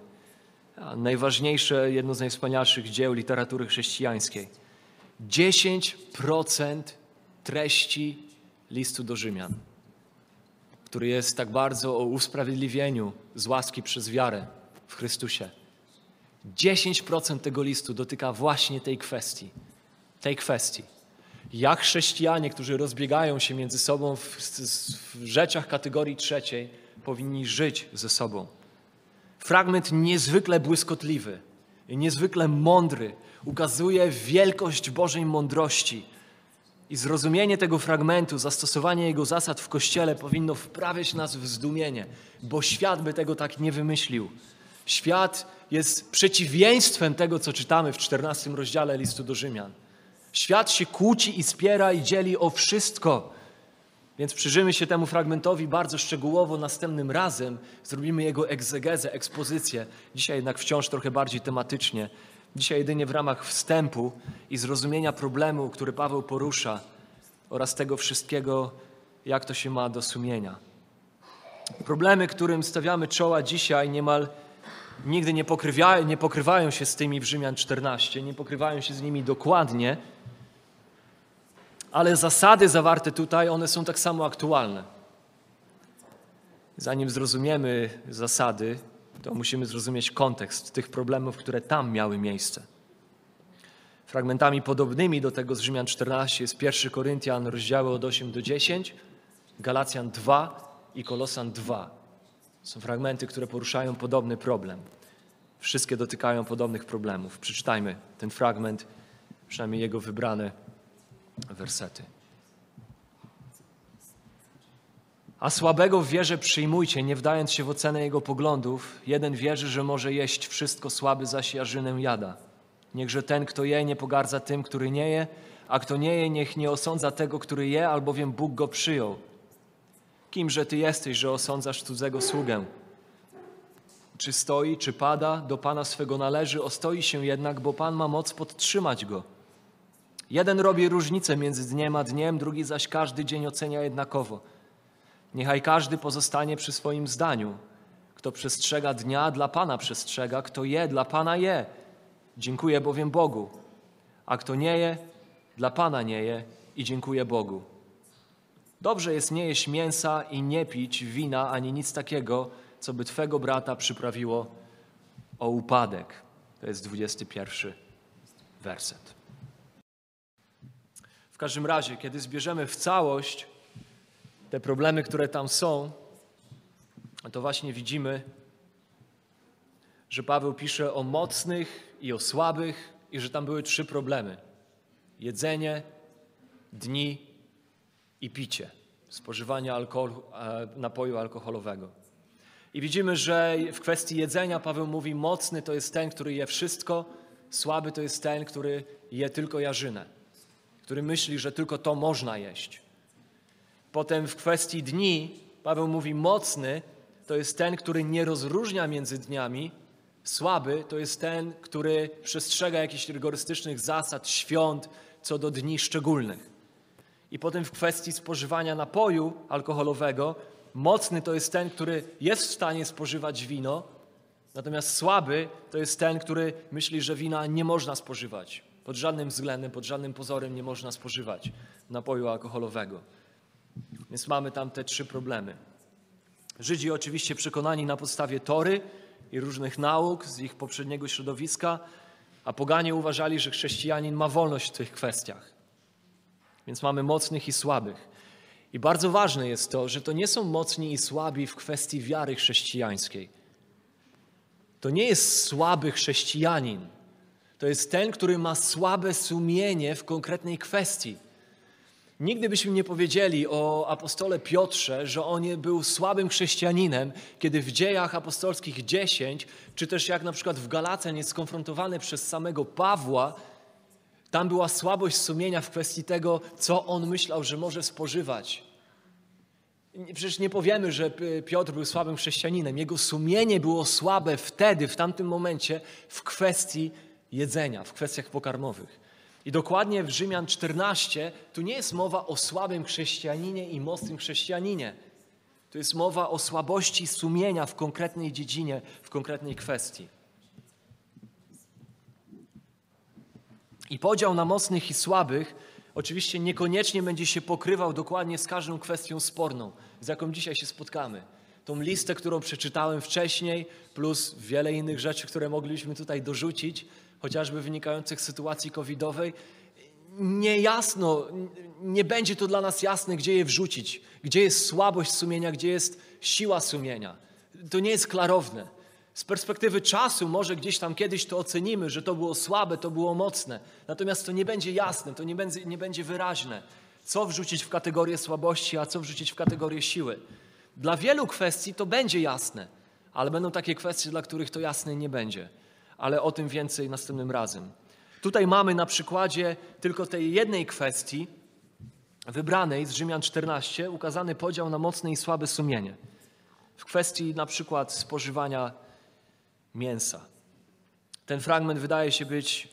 najważniejsze, 0.97 1.93
jedno 1.93 2.15
z 2.15 2.21
najwspanialszych 2.21 2.91
dzieł 2.91 3.13
literatury 3.13 3.67
chrześcijańskiej. 3.67 4.49
10% 5.29 6.83
treści 7.45 8.23
listu 8.71 9.05
do 9.05 9.17
Rzymian, 9.17 9.55
który 10.85 11.09
jest 11.09 11.37
tak 11.37 11.51
bardzo 11.51 11.97
o 11.97 12.05
usprawiedliwieniu 12.05 13.13
z 13.35 13.47
łaski 13.47 13.83
przez 13.83 14.11
wiarę 14.11 14.47
w 14.87 14.95
Chrystusie. 14.95 15.51
10% 16.57 17.39
tego 17.39 17.63
listu 17.63 17.95
dotyka 17.95 18.33
właśnie 18.33 18.81
tej 18.81 18.99
kwestii. 18.99 19.51
Tej 20.21 20.37
kwestii. 20.37 20.98
Jak 21.53 21.81
chrześcijanie, 21.81 22.51
którzy 22.51 22.77
rozbiegają 22.77 23.39
się 23.39 23.55
między 23.55 23.79
sobą 23.79 24.17
w, 24.17 24.37
w 25.15 25.25
rzeczach 25.25 25.69
kategorii 25.69 26.17
trzeciej, 26.17 26.71
powinni 27.05 27.47
żyć 27.47 27.89
ze 27.93 28.09
sobą. 28.09 28.47
Fragment 29.39 29.93
niezwykle 29.93 30.61
błyskotliwy, 30.61 31.39
niezwykle 31.89 32.49
mądry, 32.49 33.15
ukazuje 33.45 34.11
wielkość 34.11 34.91
Bożej 34.91 35.25
mądrości. 35.25 36.05
I 36.91 36.97
zrozumienie 36.97 37.59
tego 37.59 37.79
fragmentu, 37.79 38.39
zastosowanie 38.39 39.07
jego 39.07 39.25
zasad 39.25 39.61
w 39.61 39.69
Kościele 39.69 40.15
powinno 40.15 40.55
wprawiać 40.55 41.15
nas 41.15 41.37
w 41.37 41.47
zdumienie, 41.47 42.07
bo 42.43 42.63
świat 42.63 43.03
by 43.03 43.15
tego 43.15 43.37
tak 43.37 43.61
nie 43.61 43.73
wymyślił. 43.73 44.31
Świat 44.87 45.47
jest 45.71 46.11
przeciwieństwem 46.11 47.15
tego, 47.15 47.39
co 47.39 47.53
czytamy 47.53 47.93
w 47.93 47.99
14 47.99 48.51
rozdziale 48.51 48.99
listu 48.99 49.25
do 49.25 49.35
Rzymian. 49.35 49.73
Świat 50.39 50.71
się 50.71 50.87
kłóci 50.87 51.41
i 51.41 51.43
spiera 51.43 51.93
i 51.93 52.03
dzieli 52.03 52.39
o 52.39 52.51
wszystko. 52.51 53.31
Więc 54.19 54.35
przyjrzymy 54.35 54.73
się 54.73 54.87
temu 54.87 55.07
fragmentowi 55.07 55.69
bardzo 55.69 55.99
szczegółowo 55.99 56.57
następnym 56.57 57.11
razem. 57.11 57.59
Zrobimy 57.85 58.23
jego 58.23 58.49
egzegezę, 58.49 59.13
ekspozycję. 59.13 59.87
Dzisiaj 60.15 60.37
jednak 60.37 60.59
wciąż 60.59 60.89
trochę 60.89 61.11
bardziej 61.11 61.41
tematycznie. 61.41 62.11
Dzisiaj 62.57 62.79
jedynie 62.79 63.07
w 63.07 63.11
ramach 63.11 63.47
wstępu 63.47 64.13
i 64.51 64.59
zrozumienia 64.59 65.13
problemu, 65.13 65.69
który 65.69 65.93
Paweł 65.93 66.23
porusza 66.23 66.81
oraz 67.51 67.75
tego 67.75 67.97
wszystkiego, 67.97 68.71
jak 69.27 69.45
to 69.45 69.55
się 69.55 69.71
ma 69.71 69.89
do 69.89 70.03
sumienia. 70.03 70.57
Problemy, 71.85 72.27
którym 72.27 72.63
stawiamy 72.63 73.09
czoła 73.09 73.43
dzisiaj, 73.43 73.91
niemal 73.91 74.29
nigdy 75.07 75.33
nie, 75.33 75.45
pokrywają, 75.45 76.05
nie 76.05 76.17
pokrywają 76.17 76.71
się 76.71 76.87
z 76.87 76.97
tymi 76.97 77.21
w 77.21 77.25
Rzymian 77.25 77.55
14, 77.55 78.23
nie 78.23 78.35
pokrywają 78.35 78.81
się 78.81 78.95
z 78.95 79.03
nimi 79.03 79.23
dokładnie, 79.23 79.97
ale 81.93 82.17
zasady 82.17 82.69
zawarte 82.69 83.13
tutaj, 83.13 83.49
one 83.49 83.69
są 83.69 83.85
tak 83.85 83.99
samo 83.99 84.27
aktualne. 84.27 84.85
Zanim 86.77 87.11
zrozumiemy 87.11 87.91
zasady, 88.09 88.79
to 89.23 89.35
musimy 89.35 89.67
zrozumieć 89.67 90.11
kontekst 90.11 90.73
tych 90.73 90.89
problemów, 90.89 91.37
które 91.37 91.61
tam 91.61 91.93
miały 91.93 92.19
miejsce. 92.19 92.63
Fragmentami 94.07 94.63
podobnymi 94.63 95.21
do 95.21 95.31
tego 95.31 95.55
z 95.55 95.61
Rzymian 95.61 95.87
14 95.87 96.45
jest 96.45 96.63
1 96.63 96.91
Koryntian, 96.91 97.47
rozdziały 97.47 97.91
od 97.91 98.05
8 98.05 98.33
do 98.33 98.43
10, 98.43 98.95
Galacjan 99.61 100.11
2 100.11 100.75
i 100.95 101.05
Kolosan 101.05 101.53
2. 101.53 101.91
Są 102.63 102.81
fragmenty, 102.81 103.27
które 103.27 103.47
poruszają 103.47 103.95
podobny 103.95 104.37
problem. 104.37 104.81
Wszystkie 105.59 105.97
dotykają 105.97 106.45
podobnych 106.45 106.85
problemów. 106.85 107.39
Przeczytajmy 107.39 107.97
ten 108.19 108.31
fragment, 108.31 108.87
przynajmniej 109.49 109.81
jego 109.81 110.01
wybrane 110.01 110.51
wersety. 111.51 112.03
A 115.41 115.51
słabego 115.51 116.01
w 116.01 116.09
wierze 116.09 116.39
przyjmujcie, 116.39 117.03
nie 117.03 117.17
wdając 117.17 117.53
się 117.53 117.65
w 117.65 117.71
ocenę 117.71 118.05
jego 118.05 118.21
poglądów. 118.21 119.01
Jeden 119.07 119.35
wierzy, 119.35 119.69
że 119.69 119.85
może 119.85 120.13
jeść 120.13 120.47
wszystko, 120.47 120.91
słaby 120.91 121.27
zaś 121.27 121.55
jarzynę 121.55 122.03
jada. 122.03 122.37
Niechże 122.95 123.23
ten, 123.23 123.47
kto 123.47 123.65
je, 123.65 123.85
nie 123.85 123.97
pogardza 123.97 124.41
tym, 124.41 124.63
który 124.63 124.91
nie 124.91 125.09
je, 125.09 125.27
a 125.69 125.79
kto 125.79 125.97
nie 125.97 126.15
je, 126.15 126.31
niech 126.31 126.57
nie 126.57 126.71
osądza 126.71 127.11
tego, 127.11 127.39
który 127.39 127.69
je, 127.69 127.89
albowiem 127.89 128.33
Bóg 128.33 128.55
go 128.55 128.69
przyjął. 128.69 129.17
Kimże 130.31 130.67
ty 130.67 130.77
jesteś, 130.77 131.19
że 131.19 131.31
osądzasz 131.31 131.83
cudzego 131.83 132.21
sługę? 132.21 132.65
Czy 134.19 134.33
stoi, 134.33 134.77
czy 134.77 134.93
pada, 134.93 135.37
do 135.37 135.59
Pana 135.59 135.85
swego 135.85 136.19
należy, 136.19 136.63
ostoi 136.63 137.03
się 137.03 137.27
jednak, 137.27 137.61
bo 137.61 137.73
Pan 137.73 137.95
ma 137.95 138.09
moc 138.09 138.33
podtrzymać 138.33 139.05
go. 139.05 139.38
Jeden 140.31 140.61
robi 140.61 140.89
różnicę 140.89 141.37
między 141.37 141.71
dniem 141.71 141.97
a 141.97 142.05
dniem, 142.05 142.39
drugi 142.39 142.65
zaś 142.65 142.89
każdy 142.89 143.25
dzień 143.25 143.47
ocenia 143.47 143.83
jednakowo. 143.83 144.41
Niechaj 145.35 145.63
każdy 145.63 145.99
pozostanie 145.99 146.57
przy 146.57 146.73
swoim 146.73 147.09
zdaniu. 147.09 147.59
Kto 148.15 148.33
przestrzega 148.33 148.95
dnia, 148.95 149.31
dla 149.31 149.49
Pana 149.49 149.79
przestrzega, 149.79 150.43
kto 150.43 150.65
je, 150.65 150.89
dla 150.89 151.05
Pana 151.05 151.37
je. 151.37 151.67
Dziękuję 152.39 152.81
bowiem 152.81 153.11
Bogu. 153.11 153.51
A 154.27 154.37
kto 154.37 154.55
nie 154.55 154.79
je, 154.79 154.99
dla 155.57 155.71
Pana 155.71 156.03
nie 156.03 156.23
je 156.23 156.43
i 156.77 156.85
dziękuję 156.85 157.25
Bogu. 157.25 157.63
Dobrze 158.81 159.15
jest 159.15 159.31
nie 159.31 159.47
jeść 159.47 159.69
mięsa 159.69 160.23
i 160.23 160.43
nie 160.43 160.67
pić 160.67 161.05
wina 161.05 161.51
ani 161.51 161.73
nic 161.73 161.93
takiego, 161.93 162.51
co 162.81 162.93
by 162.93 163.05
Twego 163.05 163.39
brata 163.39 163.77
przyprawiło 163.77 164.47
o 165.39 165.49
upadek. 165.49 166.15
To 166.61 166.67
jest 166.67 166.85
21 166.85 167.73
werset. 168.63 169.18
W 171.39 171.41
każdym 171.41 171.67
razie, 171.67 171.97
kiedy 171.97 172.21
zbierzemy 172.21 172.67
w 172.67 172.77
całość 172.77 173.47
te 174.51 174.61
problemy, 174.61 175.03
które 175.03 175.29
tam 175.29 175.49
są, 175.49 175.91
to 177.33 177.41
właśnie 177.41 177.73
widzimy, 177.73 178.23
że 180.11 180.23
Paweł 180.23 180.55
pisze 180.55 180.95
o 180.95 181.03
mocnych 181.03 181.97
i 182.01 182.13
o 182.13 182.19
słabych, 182.19 182.93
i 183.13 183.21
że 183.21 183.31
tam 183.31 183.45
były 183.45 183.63
trzy 183.63 183.85
problemy: 183.85 184.37
jedzenie, 185.21 185.83
dni 186.73 187.27
i 188.21 188.31
picie, 188.31 188.71
spożywanie 189.09 189.75
alkoholu, 189.75 190.23
e, 190.35 190.69
napoju 190.77 191.19
alkoholowego. 191.19 191.89
I 192.75 192.81
widzimy, 192.81 193.17
że 193.17 193.57
w 193.73 193.81
kwestii 193.81 194.17
jedzenia 194.17 194.61
Paweł 194.61 194.87
mówi: 194.87 195.15
mocny 195.15 195.63
to 195.63 195.75
jest 195.75 195.95
ten, 195.95 196.11
który 196.11 196.35
je 196.35 196.47
wszystko, 196.47 197.05
słaby 197.51 197.93
to 197.93 198.03
jest 198.03 198.23
ten, 198.23 198.45
który 198.45 198.85
je 199.13 199.31
tylko 199.31 199.61
jarzynę 199.61 200.18
który 200.89 201.03
myśli, 201.03 201.39
że 201.39 201.53
tylko 201.53 201.79
to 201.79 201.95
można 201.95 202.39
jeść. 202.39 202.81
Potem 203.93 204.29
w 204.29 204.37
kwestii 204.37 204.83
dni 204.83 205.41
Paweł 205.63 205.89
mówi: 205.89 206.15
mocny 206.15 206.83
to 207.27 207.37
jest 207.37 207.59
ten, 207.59 207.77
który 207.77 208.05
nie 208.05 208.25
rozróżnia 208.25 208.87
między 208.87 209.19
dniami, 209.19 209.71
słaby 210.25 210.85
to 210.89 210.99
jest 210.99 211.21
ten, 211.21 211.53
który 211.61 212.11
przestrzega 212.23 212.79
jakichś 212.79 213.09
rygorystycznych 213.09 213.81
zasad, 213.81 214.29
świąt 214.29 214.89
co 215.23 215.39
do 215.39 215.51
dni 215.51 215.79
szczególnych. 215.79 216.51
I 217.31 217.39
potem 217.39 217.65
w 217.65 217.71
kwestii 217.71 218.13
spożywania 218.13 218.75
napoju 218.75 219.33
alkoholowego, 219.49 220.35
mocny 220.75 221.23
to 221.23 221.35
jest 221.35 221.53
ten, 221.53 221.71
który 221.71 222.05
jest 222.21 222.43
w 222.43 222.51
stanie 222.51 222.85
spożywać 222.85 223.47
wino, 223.47 223.83
natomiast 224.55 224.97
słaby 224.97 225.49
to 225.71 225.79
jest 225.79 225.99
ten, 225.99 226.19
który 226.19 226.53
myśli, 226.73 227.01
że 227.01 227.15
wina 227.15 227.47
nie 227.47 227.65
można 227.65 227.95
spożywać. 227.95 228.68
Pod 228.89 228.97
żadnym 228.97 229.29
względem, 229.29 229.71
pod 229.71 229.85
żadnym 229.85 230.15
pozorem 230.15 230.55
nie 230.55 230.63
można 230.63 230.93
spożywać 230.93 231.53
napoju 231.91 232.29
alkoholowego. 232.29 233.01
Więc 234.11 234.29
mamy 234.29 234.51
tam 234.51 234.71
te 234.71 234.85
trzy 234.85 235.05
problemy. 235.05 235.57
Żydzi 236.59 236.91
oczywiście 236.91 237.35
przekonani 237.35 237.87
na 237.87 237.97
podstawie 237.97 238.41
Tory 238.41 238.81
i 239.33 239.41
różnych 239.41 239.79
nauk 239.79 240.27
z 240.27 240.39
ich 240.39 240.55
poprzedniego 240.55 241.09
środowiska, 241.09 241.79
a 242.45 242.53
poganie 242.53 242.95
uważali, 242.95 243.39
że 243.39 243.51
chrześcijanin 243.51 244.15
ma 244.15 244.29
wolność 244.29 244.69
w 244.69 244.77
tych 244.77 244.93
kwestiach. 244.93 245.53
Więc 246.67 246.83
mamy 246.83 247.03
mocnych 247.03 247.49
i 247.49 247.53
słabych. 247.53 248.09
I 248.73 248.79
bardzo 248.79 249.11
ważne 249.11 249.49
jest 249.49 249.71
to, 249.71 249.89
że 249.89 250.01
to 250.01 250.13
nie 250.13 250.27
są 250.27 250.45
mocni 250.45 250.93
i 250.93 250.99
słabi 250.99 251.47
w 251.47 251.57
kwestii 251.57 252.01
wiary 252.01 252.35
chrześcijańskiej. 252.35 253.29
to 254.81 254.91
nie 254.91 255.05
jest 255.05 255.45
słaby 255.45 255.93
chrześcijanin. 255.93 256.98
To 257.59 257.67
jest 257.67 257.91
ten, 257.91 258.11
który 258.11 258.39
ma 258.39 258.55
słabe 258.55 259.15
sumienie 259.15 259.95
w 259.95 260.05
konkretnej 260.05 260.59
kwestii. 260.59 261.17
Nigdy 262.21 262.49
byśmy 262.49 262.71
nie 262.71 262.85
powiedzieli 262.85 263.47
o 263.47 263.87
apostole 263.89 264.39
Piotrze, 264.39 265.07
że 265.07 265.25
on 265.25 265.57
był 265.57 265.83
słabym 265.83 266.29
chrześcijaninem, 266.29 267.13
kiedy 267.39 267.63
w 267.63 267.73
dziejach 267.73 268.15
apostolskich 268.15 268.85
10, 268.85 269.47
czy 269.75 269.87
też 269.87 270.09
jak 270.09 270.23
na 270.23 270.33
przykład 270.33 270.59
w 270.59 270.69
Galacjan 270.69 271.17
jest 271.17 271.31
skonfrontowany 271.31 271.99
przez 271.99 272.29
samego 272.29 272.65
Pawła, 272.65 273.35
tam 274.31 274.49
była 274.49 274.69
słabość 274.69 275.17
sumienia 275.17 275.61
w 275.61 275.71
kwestii 275.71 276.05
tego, 276.05 276.41
co 276.59 276.87
on 276.87 277.07
myślał, 277.07 277.45
że 277.45 277.57
może 277.57 277.83
spożywać. 277.83 278.63
Przecież 280.15 280.39
nie 280.39 280.51
powiemy, 280.51 280.93
że 280.93 281.11
Piotr 281.45 281.73
był 281.73 281.85
słabym 281.85 282.17
chrześcijaninem. 282.17 282.79
Jego 282.79 282.99
sumienie 282.99 283.61
było 283.61 283.85
słabe 283.85 284.37
wtedy, 284.37 284.89
w 284.89 284.97
tamtym 284.97 285.27
momencie, 285.27 285.81
w 286.09 286.23
kwestii 286.23 286.91
jedzenia, 287.33 287.85
w 287.85 287.93
kwestiach 287.93 288.31
pokarmowych. 288.31 289.01
I 289.45 289.53
dokładnie 289.53 290.05
w 290.05 290.11
Rzymian 290.11 290.47
14 290.47 291.33
tu 291.53 291.63
nie 291.63 291.73
jest 291.73 291.93
mowa 291.93 292.27
o 292.27 292.37
słabym 292.37 292.85
chrześcijaninie 292.85 293.69
i 293.69 293.81
mocnym 293.81 294.17
chrześcijaninie. 294.17 294.95
To 295.71 295.79
jest 295.79 295.95
mowa 295.95 296.29
o 296.29 296.39
słabości 296.39 297.07
sumienia 297.07 297.67
w 297.67 297.75
konkretnej 297.75 298.33
dziedzinie, 298.33 298.83
w 299.03 299.11
konkretnej 299.11 299.55
kwestii. 299.55 300.09
I 303.91 303.99
podział 303.99 304.35
na 304.35 304.45
mocnych 304.45 304.91
i 304.91 304.95
słabych 304.95 305.55
oczywiście 305.95 306.39
niekoniecznie 306.39 307.03
będzie 307.03 307.27
się 307.27 307.41
pokrywał 307.41 307.93
dokładnie 307.93 308.39
z 308.39 308.47
każdą 308.47 308.79
kwestią 308.79 309.21
sporną, 309.21 309.73
z 310.01 310.09
jaką 310.09 310.33
dzisiaj 310.33 310.57
się 310.57 310.67
spotkamy. 310.67 311.23
Tą 311.65 311.81
listę, 311.81 312.15
którą 312.15 312.41
przeczytałem 312.41 313.01
wcześniej, 313.01 313.67
plus 313.95 314.35
wiele 314.39 314.73
innych 314.73 315.01
rzeczy, 315.01 315.27
które 315.27 315.49
mogliśmy 315.49 315.95
tutaj 315.95 316.23
dorzucić, 316.23 316.87
chociażby 317.21 317.63
wynikających 317.63 318.21
z 318.21 318.25
sytuacji 318.25 318.71
covidowej, 318.71 319.33
niejasno, 320.19 321.27
nie 321.83 322.05
będzie 322.05 322.37
to 322.37 322.47
dla 322.47 322.61
nas 322.61 322.83
jasne, 322.83 323.17
gdzie 323.17 323.35
je 323.35 323.45
wrzucić, 323.45 324.01
gdzie 324.25 324.41
jest 324.41 324.67
słabość 324.67 325.11
sumienia, 325.13 325.53
gdzie 325.53 325.69
jest 325.69 326.01
siła 326.21 326.61
sumienia. 326.61 327.17
To 327.71 327.81
nie 327.81 327.91
jest 327.91 328.07
klarowne. 328.07 328.79
Z 329.15 329.25
perspektywy 329.25 329.81
czasu 329.81 330.29
może 330.29 330.57
gdzieś 330.57 330.79
tam 330.79 330.95
kiedyś 330.95 331.27
to 331.27 331.39
ocenimy, 331.39 331.91
że 331.91 332.03
to 332.03 332.15
było 332.15 332.35
słabe, 332.35 332.77
to 332.77 332.91
było 332.91 333.15
mocne. 333.15 333.61
Natomiast 333.89 334.27
to 334.27 334.33
nie 334.33 334.45
będzie 334.45 334.73
jasne, 334.73 335.15
to 335.15 335.25
nie 335.25 335.35
będzie, 335.35 335.67
nie 335.67 335.79
będzie 335.79 336.05
wyraźne, 336.05 336.63
co 337.05 337.27
wrzucić 337.27 337.63
w 337.63 337.69
kategorię 337.69 338.19
słabości, 338.19 338.79
a 338.79 338.87
co 338.87 339.01
wrzucić 339.01 339.33
w 339.33 339.35
kategorię 339.35 339.83
siły. 339.83 340.19
Dla 340.77 340.97
wielu 340.97 341.27
kwestii 341.27 341.75
to 341.75 341.87
będzie 341.87 342.21
jasne, 342.21 342.69
ale 343.13 343.31
będą 343.31 343.51
takie 343.51 343.75
kwestie, 343.75 344.11
dla 344.11 344.23
których 344.23 344.51
to 344.51 344.61
jasne 344.61 344.97
nie 344.97 345.09
będzie. 345.09 345.49
Ale 345.99 346.23
o 346.23 346.33
tym 346.33 346.49
więcej 346.49 346.91
następnym 346.91 347.31
razem. 347.31 347.73
Tutaj 348.21 348.47
mamy 348.47 348.75
na 348.75 348.87
przykładzie 348.87 349.57
tylko 349.81 350.07
tej 350.07 350.33
jednej 350.33 350.67
kwestii, 350.67 351.29
wybranej 352.27 352.87
z 352.87 352.91
Rzymian 352.91 353.23
14, 353.23 353.91
ukazany 353.91 354.35
podział 354.35 354.71
na 354.71 354.79
mocne 354.79 355.11
i 355.11 355.17
słabe 355.17 355.47
sumienie. 355.47 355.97
W 356.77 356.85
kwestii 356.85 357.35
na 357.35 357.47
przykład 357.47 357.93
spożywania 357.93 358.73
mięsa. 359.75 360.21
Ten 361.27 361.41
fragment 361.41 361.81
wydaje 361.81 362.13
się 362.13 362.27
być 362.27 362.69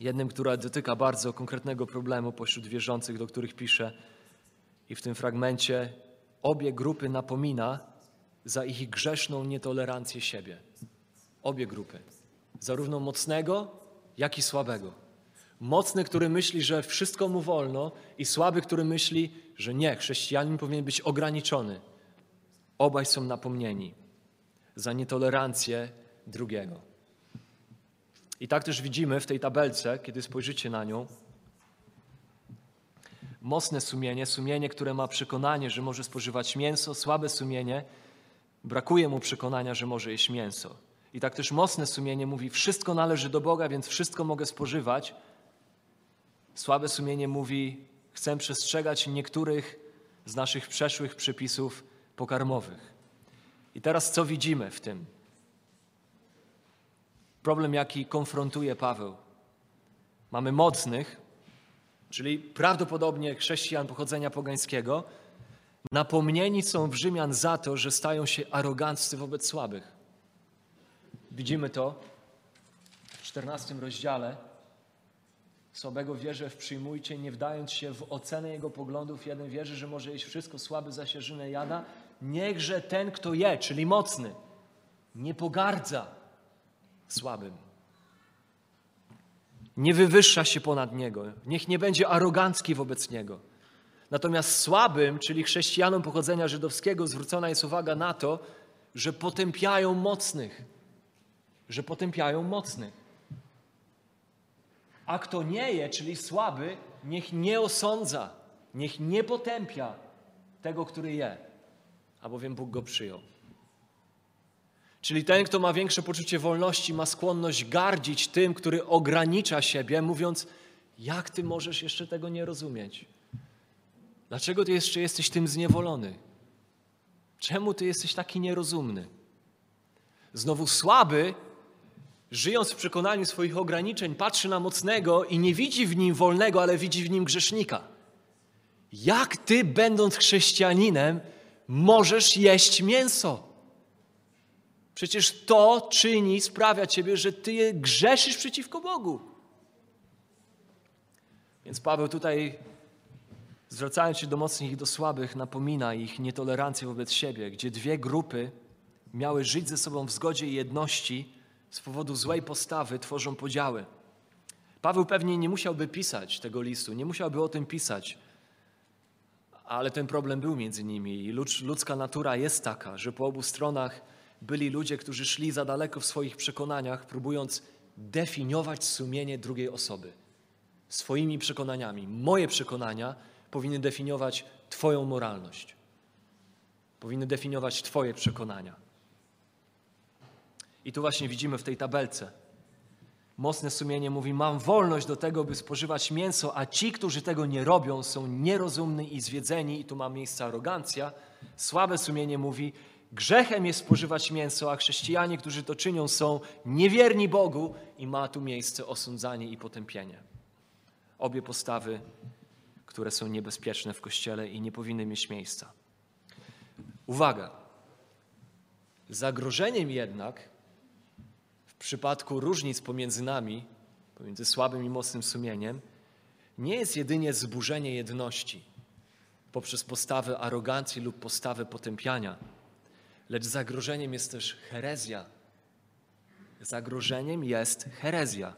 jednym, 0.00 0.28
który 0.28 0.58
dotyka 0.58 0.96
bardzo 0.96 1.32
konkretnego 1.32 1.86
problemu 1.86 2.32
pośród 2.32 2.66
wierzących, 2.66 3.18
do 3.18 3.26
których 3.26 3.54
pisze. 3.54 3.92
I 4.88 4.94
w 4.94 5.02
tym 5.02 5.14
fragmencie 5.14 5.92
obie 6.42 6.72
grupy 6.72 7.08
napomina 7.08 7.80
za 8.44 8.64
ich 8.64 8.90
grzeszną 8.90 9.44
nietolerancję 9.44 10.20
siebie. 10.20 10.58
Obie 11.42 11.66
grupy. 11.66 11.98
Zarówno 12.60 13.00
mocnego, 13.00 13.70
jak 14.16 14.38
i 14.38 14.42
słabego. 14.42 14.92
Mocny, 15.60 16.04
który 16.04 16.28
myśli, 16.28 16.62
że 16.62 16.82
wszystko 16.82 17.28
mu 17.28 17.40
wolno, 17.40 17.92
i 18.18 18.24
słaby, 18.24 18.60
który 18.62 18.84
myśli, 18.84 19.34
że 19.56 19.74
nie, 19.74 19.96
chrześcijanin 19.96 20.58
powinien 20.58 20.84
być 20.84 21.00
ograniczony. 21.00 21.80
Obaj 22.78 23.06
są 23.06 23.24
napomnieni 23.24 23.94
za 24.76 24.92
nietolerancję 24.92 25.88
drugiego. 26.26 26.80
I 28.40 28.48
tak 28.48 28.64
też 28.64 28.82
widzimy 28.82 29.20
w 29.20 29.26
tej 29.26 29.40
tabelce, 29.40 29.98
kiedy 29.98 30.22
spojrzycie 30.22 30.70
na 30.70 30.84
nią, 30.84 31.06
mocne 33.40 33.80
sumienie, 33.80 34.26
sumienie, 34.26 34.68
które 34.68 34.94
ma 34.94 35.08
przekonanie, 35.08 35.70
że 35.70 35.82
może 35.82 36.04
spożywać 36.04 36.56
mięso, 36.56 36.94
słabe 36.94 37.28
sumienie, 37.28 37.84
brakuje 38.64 39.08
mu 39.08 39.20
przekonania, 39.20 39.74
że 39.74 39.86
może 39.86 40.10
jeść 40.10 40.30
mięso. 40.30 40.76
I 41.12 41.20
tak 41.20 41.34
też 41.34 41.52
mocne 41.52 41.86
sumienie 41.86 42.26
mówi: 42.26 42.50
Wszystko 42.50 42.94
należy 42.94 43.28
do 43.28 43.40
Boga, 43.40 43.68
więc 43.68 43.86
wszystko 43.86 44.24
mogę 44.24 44.46
spożywać. 44.46 45.14
Słabe 46.54 46.88
sumienie 46.88 47.28
mówi: 47.28 47.84
Chcę 48.12 48.36
przestrzegać 48.36 49.06
niektórych 49.06 49.78
z 50.26 50.36
naszych 50.36 50.68
przeszłych 50.68 51.14
przepisów 51.14 51.84
pokarmowych. 52.16 52.92
I 53.74 53.80
teraz 53.80 54.12
co 54.12 54.24
widzimy 54.24 54.70
w 54.70 54.80
tym? 54.80 55.04
Problem, 57.42 57.74
jaki 57.74 58.06
konfrontuje 58.06 58.76
Paweł. 58.76 59.16
Mamy 60.30 60.52
mocnych, 60.52 61.20
czyli 62.10 62.38
prawdopodobnie 62.38 63.34
chrześcijan 63.34 63.86
pochodzenia 63.86 64.30
pogańskiego, 64.30 65.04
napomnieni 65.92 66.62
są 66.62 66.90
w 66.90 66.94
Rzymian 66.94 67.34
za 67.34 67.58
to, 67.58 67.76
że 67.76 67.90
stają 67.90 68.26
się 68.26 68.42
aroganccy 68.50 69.16
wobec 69.16 69.46
słabych. 69.46 70.01
Widzimy 71.34 71.70
to 71.70 72.00
w 73.06 73.22
14 73.22 73.74
rozdziale. 73.74 74.36
Słabego 75.72 76.14
wierzę 76.14 76.50
w 76.50 76.56
przyjmujcie, 76.56 77.18
nie 77.18 77.32
wdając 77.32 77.72
się 77.72 77.94
w 77.94 78.12
ocenę 78.12 78.48
jego 78.48 78.70
poglądów. 78.70 79.26
Jeden 79.26 79.48
wierzy, 79.48 79.76
że 79.76 79.86
może 79.86 80.10
jeść 80.10 80.24
wszystko, 80.24 80.58
słaby 80.58 80.92
zasierzynę 80.92 81.50
jada, 81.50 81.84
niechże 82.22 82.80
ten, 82.80 83.10
kto 83.10 83.34
je, 83.34 83.58
czyli 83.58 83.86
mocny, 83.86 84.34
nie 85.14 85.34
pogardza 85.34 86.06
słabym. 87.08 87.56
Nie 89.76 89.94
wywyższa 89.94 90.44
się 90.44 90.60
ponad 90.60 90.92
niego. 90.92 91.24
Niech 91.46 91.68
nie 91.68 91.78
będzie 91.78 92.08
arogancki 92.08 92.74
wobec 92.74 93.10
niego. 93.10 93.38
Natomiast 94.10 94.58
słabym, 94.58 95.18
czyli 95.18 95.42
chrześcijanom 95.42 96.02
pochodzenia 96.02 96.48
żydowskiego, 96.48 97.06
zwrócona 97.06 97.48
jest 97.48 97.64
uwaga 97.64 97.94
na 97.94 98.14
to, 98.14 98.38
że 98.94 99.12
potępiają 99.12 99.94
mocnych. 99.94 100.62
Że 101.72 101.82
potępiają 101.82 102.42
mocnych. 102.42 102.94
A 105.06 105.18
kto 105.18 105.42
nie 105.42 105.72
je, 105.72 105.88
czyli 105.88 106.16
słaby, 106.16 106.76
niech 107.04 107.32
nie 107.32 107.60
osądza, 107.60 108.30
niech 108.74 109.00
nie 109.00 109.24
potępia 109.24 109.94
tego, 110.62 110.84
który 110.84 111.12
je 111.12 111.36
albowiem 112.20 112.54
Bóg 112.54 112.70
go 112.70 112.82
przyjął. 112.82 113.20
Czyli 115.00 115.24
ten, 115.24 115.44
kto 115.44 115.58
ma 115.58 115.72
większe 115.72 116.02
poczucie 116.02 116.38
wolności, 116.38 116.94
ma 116.94 117.06
skłonność 117.06 117.68
gardzić 117.68 118.28
tym, 118.28 118.54
który 118.54 118.86
ogranicza 118.86 119.62
siebie, 119.62 120.02
mówiąc: 120.02 120.46
Jak 120.98 121.30
ty 121.30 121.44
możesz 121.44 121.82
jeszcze 121.82 122.06
tego 122.06 122.28
nie 122.28 122.44
rozumieć? 122.44 123.04
Dlaczego 124.28 124.64
ty 124.64 124.72
jeszcze 124.72 125.00
jesteś 125.00 125.30
tym 125.30 125.48
zniewolony? 125.48 126.18
Czemu 127.38 127.74
ty 127.74 127.86
jesteś 127.86 128.14
taki 128.14 128.40
nierozumny? 128.40 129.08
Znowu 130.32 130.66
słaby, 130.66 131.34
żyjąc 132.32 132.72
w 132.72 132.76
przekonaniu 132.76 133.24
swoich 133.24 133.56
ograniczeń, 133.56 134.14
patrzy 134.14 134.48
na 134.48 134.60
mocnego 134.60 135.24
i 135.24 135.38
nie 135.38 135.54
widzi 135.54 135.86
w 135.86 135.96
nim 135.96 136.14
wolnego, 136.14 136.62
ale 136.62 136.78
widzi 136.78 137.04
w 137.04 137.10
nim 137.10 137.24
grzesznika. 137.24 137.88
Jak 138.92 139.36
ty, 139.36 139.64
będąc 139.64 140.16
chrześcijaninem, 140.16 141.20
możesz 141.68 142.36
jeść 142.36 142.82
mięso. 142.82 143.48
Przecież 144.94 145.44
to 145.44 145.88
czyni, 145.90 146.40
sprawia 146.40 146.86
ciebie, 146.86 147.16
że 147.16 147.32
ty 147.32 147.74
grzeszysz 147.74 148.36
przeciwko 148.36 148.80
Bogu. 148.80 149.20
Więc 151.64 151.80
Paweł 151.80 152.08
tutaj, 152.08 152.58
zwracając 153.68 154.18
się 154.18 154.26
do 154.26 154.36
mocnych 154.36 154.72
i 154.72 154.76
do 154.76 154.86
słabych, 154.86 155.36
napomina 155.36 155.94
ich 155.94 156.18
nietolerancję 156.18 156.88
wobec 156.88 157.12
siebie, 157.12 157.50
gdzie 157.50 157.70
dwie 157.70 157.98
grupy 157.98 158.50
miały 159.14 159.44
żyć 159.44 159.68
ze 159.68 159.76
sobą 159.76 160.06
w 160.06 160.10
zgodzie 160.10 160.46
i 160.46 160.54
jedności, 160.54 161.41
z 161.72 161.80
powodu 161.80 162.16
złej 162.16 162.42
postawy 162.42 162.98
tworzą 162.98 163.36
podziały. 163.36 163.84
Paweł 164.82 165.06
pewnie 165.06 165.38
nie 165.38 165.48
musiałby 165.48 165.88
pisać 165.88 166.40
tego 166.40 166.62
listu, 166.62 166.92
nie 166.92 167.04
musiałby 167.04 167.42
o 167.42 167.48
tym 167.48 167.66
pisać, 167.66 168.18
ale 169.64 169.90
ten 169.90 170.06
problem 170.06 170.40
był 170.40 170.56
między 170.56 170.84
nimi 170.84 171.24
i 171.24 171.32
ludzka 171.62 171.96
natura 171.96 172.36
jest 172.36 172.64
taka, 172.64 172.98
że 172.98 173.12
po 173.12 173.26
obu 173.26 173.42
stronach 173.42 174.00
byli 174.42 174.70
ludzie, 174.70 174.96
którzy 174.96 175.24
szli 175.24 175.50
za 175.50 175.64
daleko 175.64 176.00
w 176.00 176.06
swoich 176.06 176.36
przekonaniach, 176.36 177.06
próbując 177.06 177.62
definiować 177.96 178.84
sumienie 178.84 179.38
drugiej 179.38 179.68
osoby 179.68 180.12
swoimi 180.94 181.38
przekonaniami. 181.38 182.08
Moje 182.08 182.48
przekonania 182.48 183.14
powinny 183.50 183.78
definiować 183.78 184.44
Twoją 184.70 185.04
moralność, 185.04 185.76
powinny 187.00 187.26
definiować 187.26 187.82
Twoje 187.82 188.14
przekonania. 188.14 188.81
I 190.84 190.92
tu 190.92 191.00
właśnie 191.00 191.28
widzimy 191.28 191.58
w 191.58 191.62
tej 191.62 191.76
tabelce. 191.76 192.32
Mocne 193.36 193.70
sumienie 193.70 194.10
mówi: 194.10 194.34
Mam 194.34 194.58
wolność 194.58 195.06
do 195.06 195.16
tego, 195.16 195.44
by 195.44 195.54
spożywać 195.54 196.10
mięso, 196.10 196.56
a 196.56 196.66
ci, 196.66 196.92
którzy 196.92 197.22
tego 197.22 197.46
nie 197.46 197.64
robią, 197.64 198.02
są 198.02 198.26
nierozumni 198.26 199.16
i 199.16 199.20
zwiedzeni, 199.20 199.80
i 199.80 199.84
tu 199.84 199.96
ma 199.96 200.08
miejsce 200.08 200.44
arogancja. 200.44 201.12
Słabe 201.56 201.98
sumienie 201.98 202.38
mówi: 202.38 202.72
Grzechem 203.12 203.66
jest 203.66 203.78
spożywać 203.78 204.30
mięso, 204.30 204.72
a 204.72 204.76
chrześcijanie, 204.76 205.38
którzy 205.38 205.62
to 205.62 205.74
czynią, 205.74 206.08
są 206.08 206.40
niewierni 206.66 207.28
Bogu, 207.28 207.74
i 207.98 208.06
ma 208.06 208.28
tu 208.28 208.40
miejsce 208.40 208.86
osądzanie 208.86 209.48
i 209.48 209.56
potępienie. 209.56 210.22
Obie 211.18 211.42
postawy, 211.42 212.00
które 212.86 213.10
są 213.10 213.26
niebezpieczne 213.26 213.94
w 213.94 214.00
kościele 214.00 214.48
i 214.48 214.60
nie 214.60 214.72
powinny 214.72 215.06
mieć 215.06 215.30
miejsca. 215.30 215.72
Uwaga! 217.06 217.50
Zagrożeniem 219.10 219.90
jednak 219.90 220.51
przypadku 221.82 222.40
różnic 222.40 222.80
pomiędzy 222.80 223.22
nami, 223.22 223.64
pomiędzy 224.14 224.44
słabym 224.44 224.84
i 224.84 224.88
mocnym 224.88 225.22
sumieniem, 225.22 225.80
nie 226.58 226.76
jest 226.76 226.96
jedynie 226.96 227.32
zburzenie 227.32 227.94
jedności 227.94 228.72
poprzez 229.52 229.84
postawę 229.84 230.38
arogancji 230.38 231.02
lub 231.02 231.18
postawę 231.18 231.66
potępiania, 231.66 232.36
lecz 233.28 233.44
zagrożeniem 233.44 234.12
jest 234.12 234.30
też 234.30 234.54
herezja. 234.54 235.26
Zagrożeniem 236.60 237.44
jest 237.44 237.84
herezja, 237.84 238.54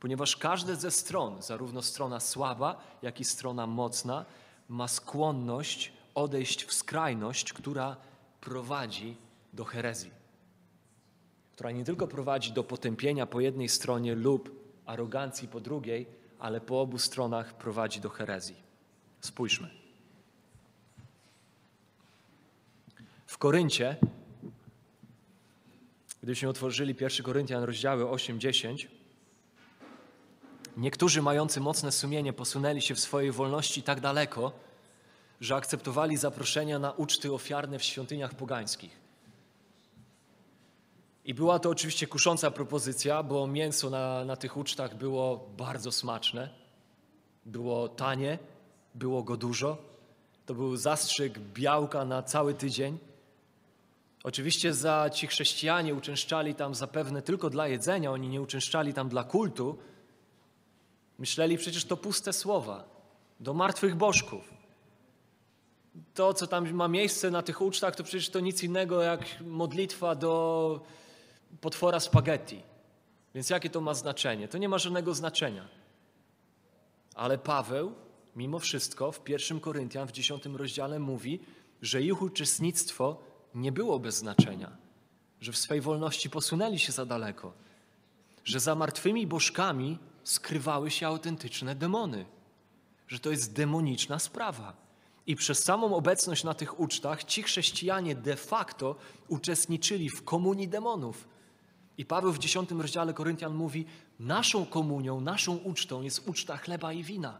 ponieważ 0.00 0.36
każde 0.36 0.76
ze 0.76 0.90
stron, 0.90 1.42
zarówno 1.42 1.82
strona 1.82 2.20
słaba, 2.20 2.80
jak 3.02 3.20
i 3.20 3.24
strona 3.24 3.66
mocna, 3.66 4.24
ma 4.68 4.88
skłonność 4.88 5.92
odejść 6.14 6.64
w 6.64 6.74
skrajność, 6.74 7.52
która 7.52 7.96
prowadzi 8.40 9.16
do 9.52 9.64
herezji, 9.64 10.10
która 11.54 11.70
nie 11.70 11.84
tylko 11.84 12.06
prowadzi 12.06 12.52
do 12.52 12.64
potępienia 12.64 13.26
po 13.26 13.40
jednej 13.40 13.68
stronie 13.68 14.14
lub 14.14 14.50
arogancji 14.86 15.48
po 15.48 15.60
drugiej, 15.60 16.06
ale 16.38 16.60
po 16.60 16.80
obu 16.80 16.98
stronach 16.98 17.54
prowadzi 17.54 18.00
do 18.00 18.08
herezji. 18.08 18.56
Spójrzmy. 19.20 19.70
W 23.26 23.38
Koryncie, 23.38 23.96
gdybyśmy 26.22 26.48
otworzyli 26.48 26.94
1 27.00 27.24
Koryntian 27.26 27.62
rozdziały 27.62 28.04
8-10, 28.04 28.86
niektórzy 30.76 31.22
mający 31.22 31.60
mocne 31.60 31.92
sumienie 31.92 32.32
posunęli 32.32 32.82
się 32.82 32.94
w 32.94 33.00
swojej 33.00 33.32
wolności 33.32 33.82
tak 33.82 34.00
daleko, 34.00 34.52
że 35.40 35.56
akceptowali 35.56 36.16
zaproszenia 36.16 36.78
na 36.78 36.92
uczty 36.92 37.32
ofiarne 37.32 37.78
w 37.78 37.82
świątyniach 37.82 38.34
pogańskich. 38.34 39.03
I 41.24 41.34
była 41.34 41.58
to 41.58 41.70
oczywiście 41.70 42.06
kusząca 42.06 42.50
propozycja, 42.50 43.22
bo 43.22 43.46
mięso 43.46 43.90
na, 43.90 44.24
na 44.24 44.36
tych 44.36 44.56
ucztach 44.56 44.96
było 44.96 45.48
bardzo 45.56 45.92
smaczne, 45.92 46.48
było 47.46 47.88
tanie, 47.88 48.38
było 48.94 49.22
go 49.22 49.36
dużo. 49.36 49.76
To 50.46 50.54
był 50.54 50.76
zastrzyk 50.76 51.38
białka 51.38 52.04
na 52.04 52.22
cały 52.22 52.54
tydzień. 52.54 52.98
Oczywiście 54.24 54.74
za 54.74 55.10
ci 55.10 55.26
chrześcijanie 55.26 55.94
uczęszczali 55.94 56.54
tam 56.54 56.74
zapewne 56.74 57.22
tylko 57.22 57.50
dla 57.50 57.68
jedzenia, 57.68 58.12
oni 58.12 58.28
nie 58.28 58.42
uczęszczali 58.42 58.94
tam 58.94 59.08
dla 59.08 59.24
kultu. 59.24 59.78
Myśleli 61.18 61.58
przecież 61.58 61.84
to 61.84 61.96
puste 61.96 62.32
słowa 62.32 62.84
do 63.40 63.54
martwych 63.54 63.94
bożków. 63.94 64.54
To, 66.14 66.34
co 66.34 66.46
tam 66.46 66.72
ma 66.72 66.88
miejsce 66.88 67.30
na 67.30 67.42
tych 67.42 67.60
ucztach, 67.60 67.96
to 67.96 68.04
przecież 68.04 68.30
to 68.30 68.40
nic 68.40 68.62
innego 68.62 69.02
jak 69.02 69.40
modlitwa 69.40 70.14
do 70.14 70.80
potwora 71.60 72.00
spaghetti. 72.00 72.62
Więc 73.34 73.50
jakie 73.50 73.70
to 73.70 73.80
ma 73.80 73.94
znaczenie? 73.94 74.48
To 74.48 74.58
nie 74.58 74.68
ma 74.68 74.78
żadnego 74.78 75.14
znaczenia. 75.14 75.68
Ale 77.14 77.38
Paweł, 77.38 77.92
mimo 78.36 78.58
wszystko, 78.58 79.12
w 79.12 79.20
pierwszym 79.20 79.60
Koryntian, 79.60 80.08
w 80.08 80.12
dziesiątym 80.12 80.56
rozdziale 80.56 80.98
mówi, 80.98 81.40
że 81.82 82.02
ich 82.02 82.22
uczestnictwo 82.22 83.22
nie 83.54 83.72
było 83.72 83.98
bez 83.98 84.16
znaczenia, 84.16 84.76
że 85.40 85.52
w 85.52 85.58
swej 85.58 85.80
wolności 85.80 86.30
posunęli 86.30 86.78
się 86.78 86.92
za 86.92 87.06
daleko, 87.06 87.52
że 88.44 88.60
za 88.60 88.74
martwymi 88.74 89.26
bożkami 89.26 89.98
skrywały 90.24 90.90
się 90.90 91.06
autentyczne 91.06 91.74
demony, 91.74 92.26
że 93.08 93.18
to 93.18 93.30
jest 93.30 93.52
demoniczna 93.52 94.18
sprawa. 94.18 94.84
I 95.26 95.36
przez 95.36 95.64
samą 95.64 95.96
obecność 95.96 96.44
na 96.44 96.54
tych 96.54 96.80
ucztach 96.80 97.24
ci 97.24 97.42
chrześcijanie 97.42 98.14
de 98.14 98.36
facto 98.36 98.96
uczestniczyli 99.28 100.10
w 100.10 100.24
komunii 100.24 100.68
demonów. 100.68 101.28
I 101.98 102.04
Paweł 102.04 102.32
w 102.32 102.38
dziesiątym 102.38 102.80
rozdziale 102.80 103.14
Koryntian 103.14 103.54
mówi: 103.54 103.86
Naszą 104.20 104.66
komunią, 104.66 105.20
naszą 105.20 105.56
ucztą 105.56 106.02
jest 106.02 106.28
uczta 106.28 106.56
chleba 106.56 106.92
i 106.92 107.02
wina. 107.02 107.38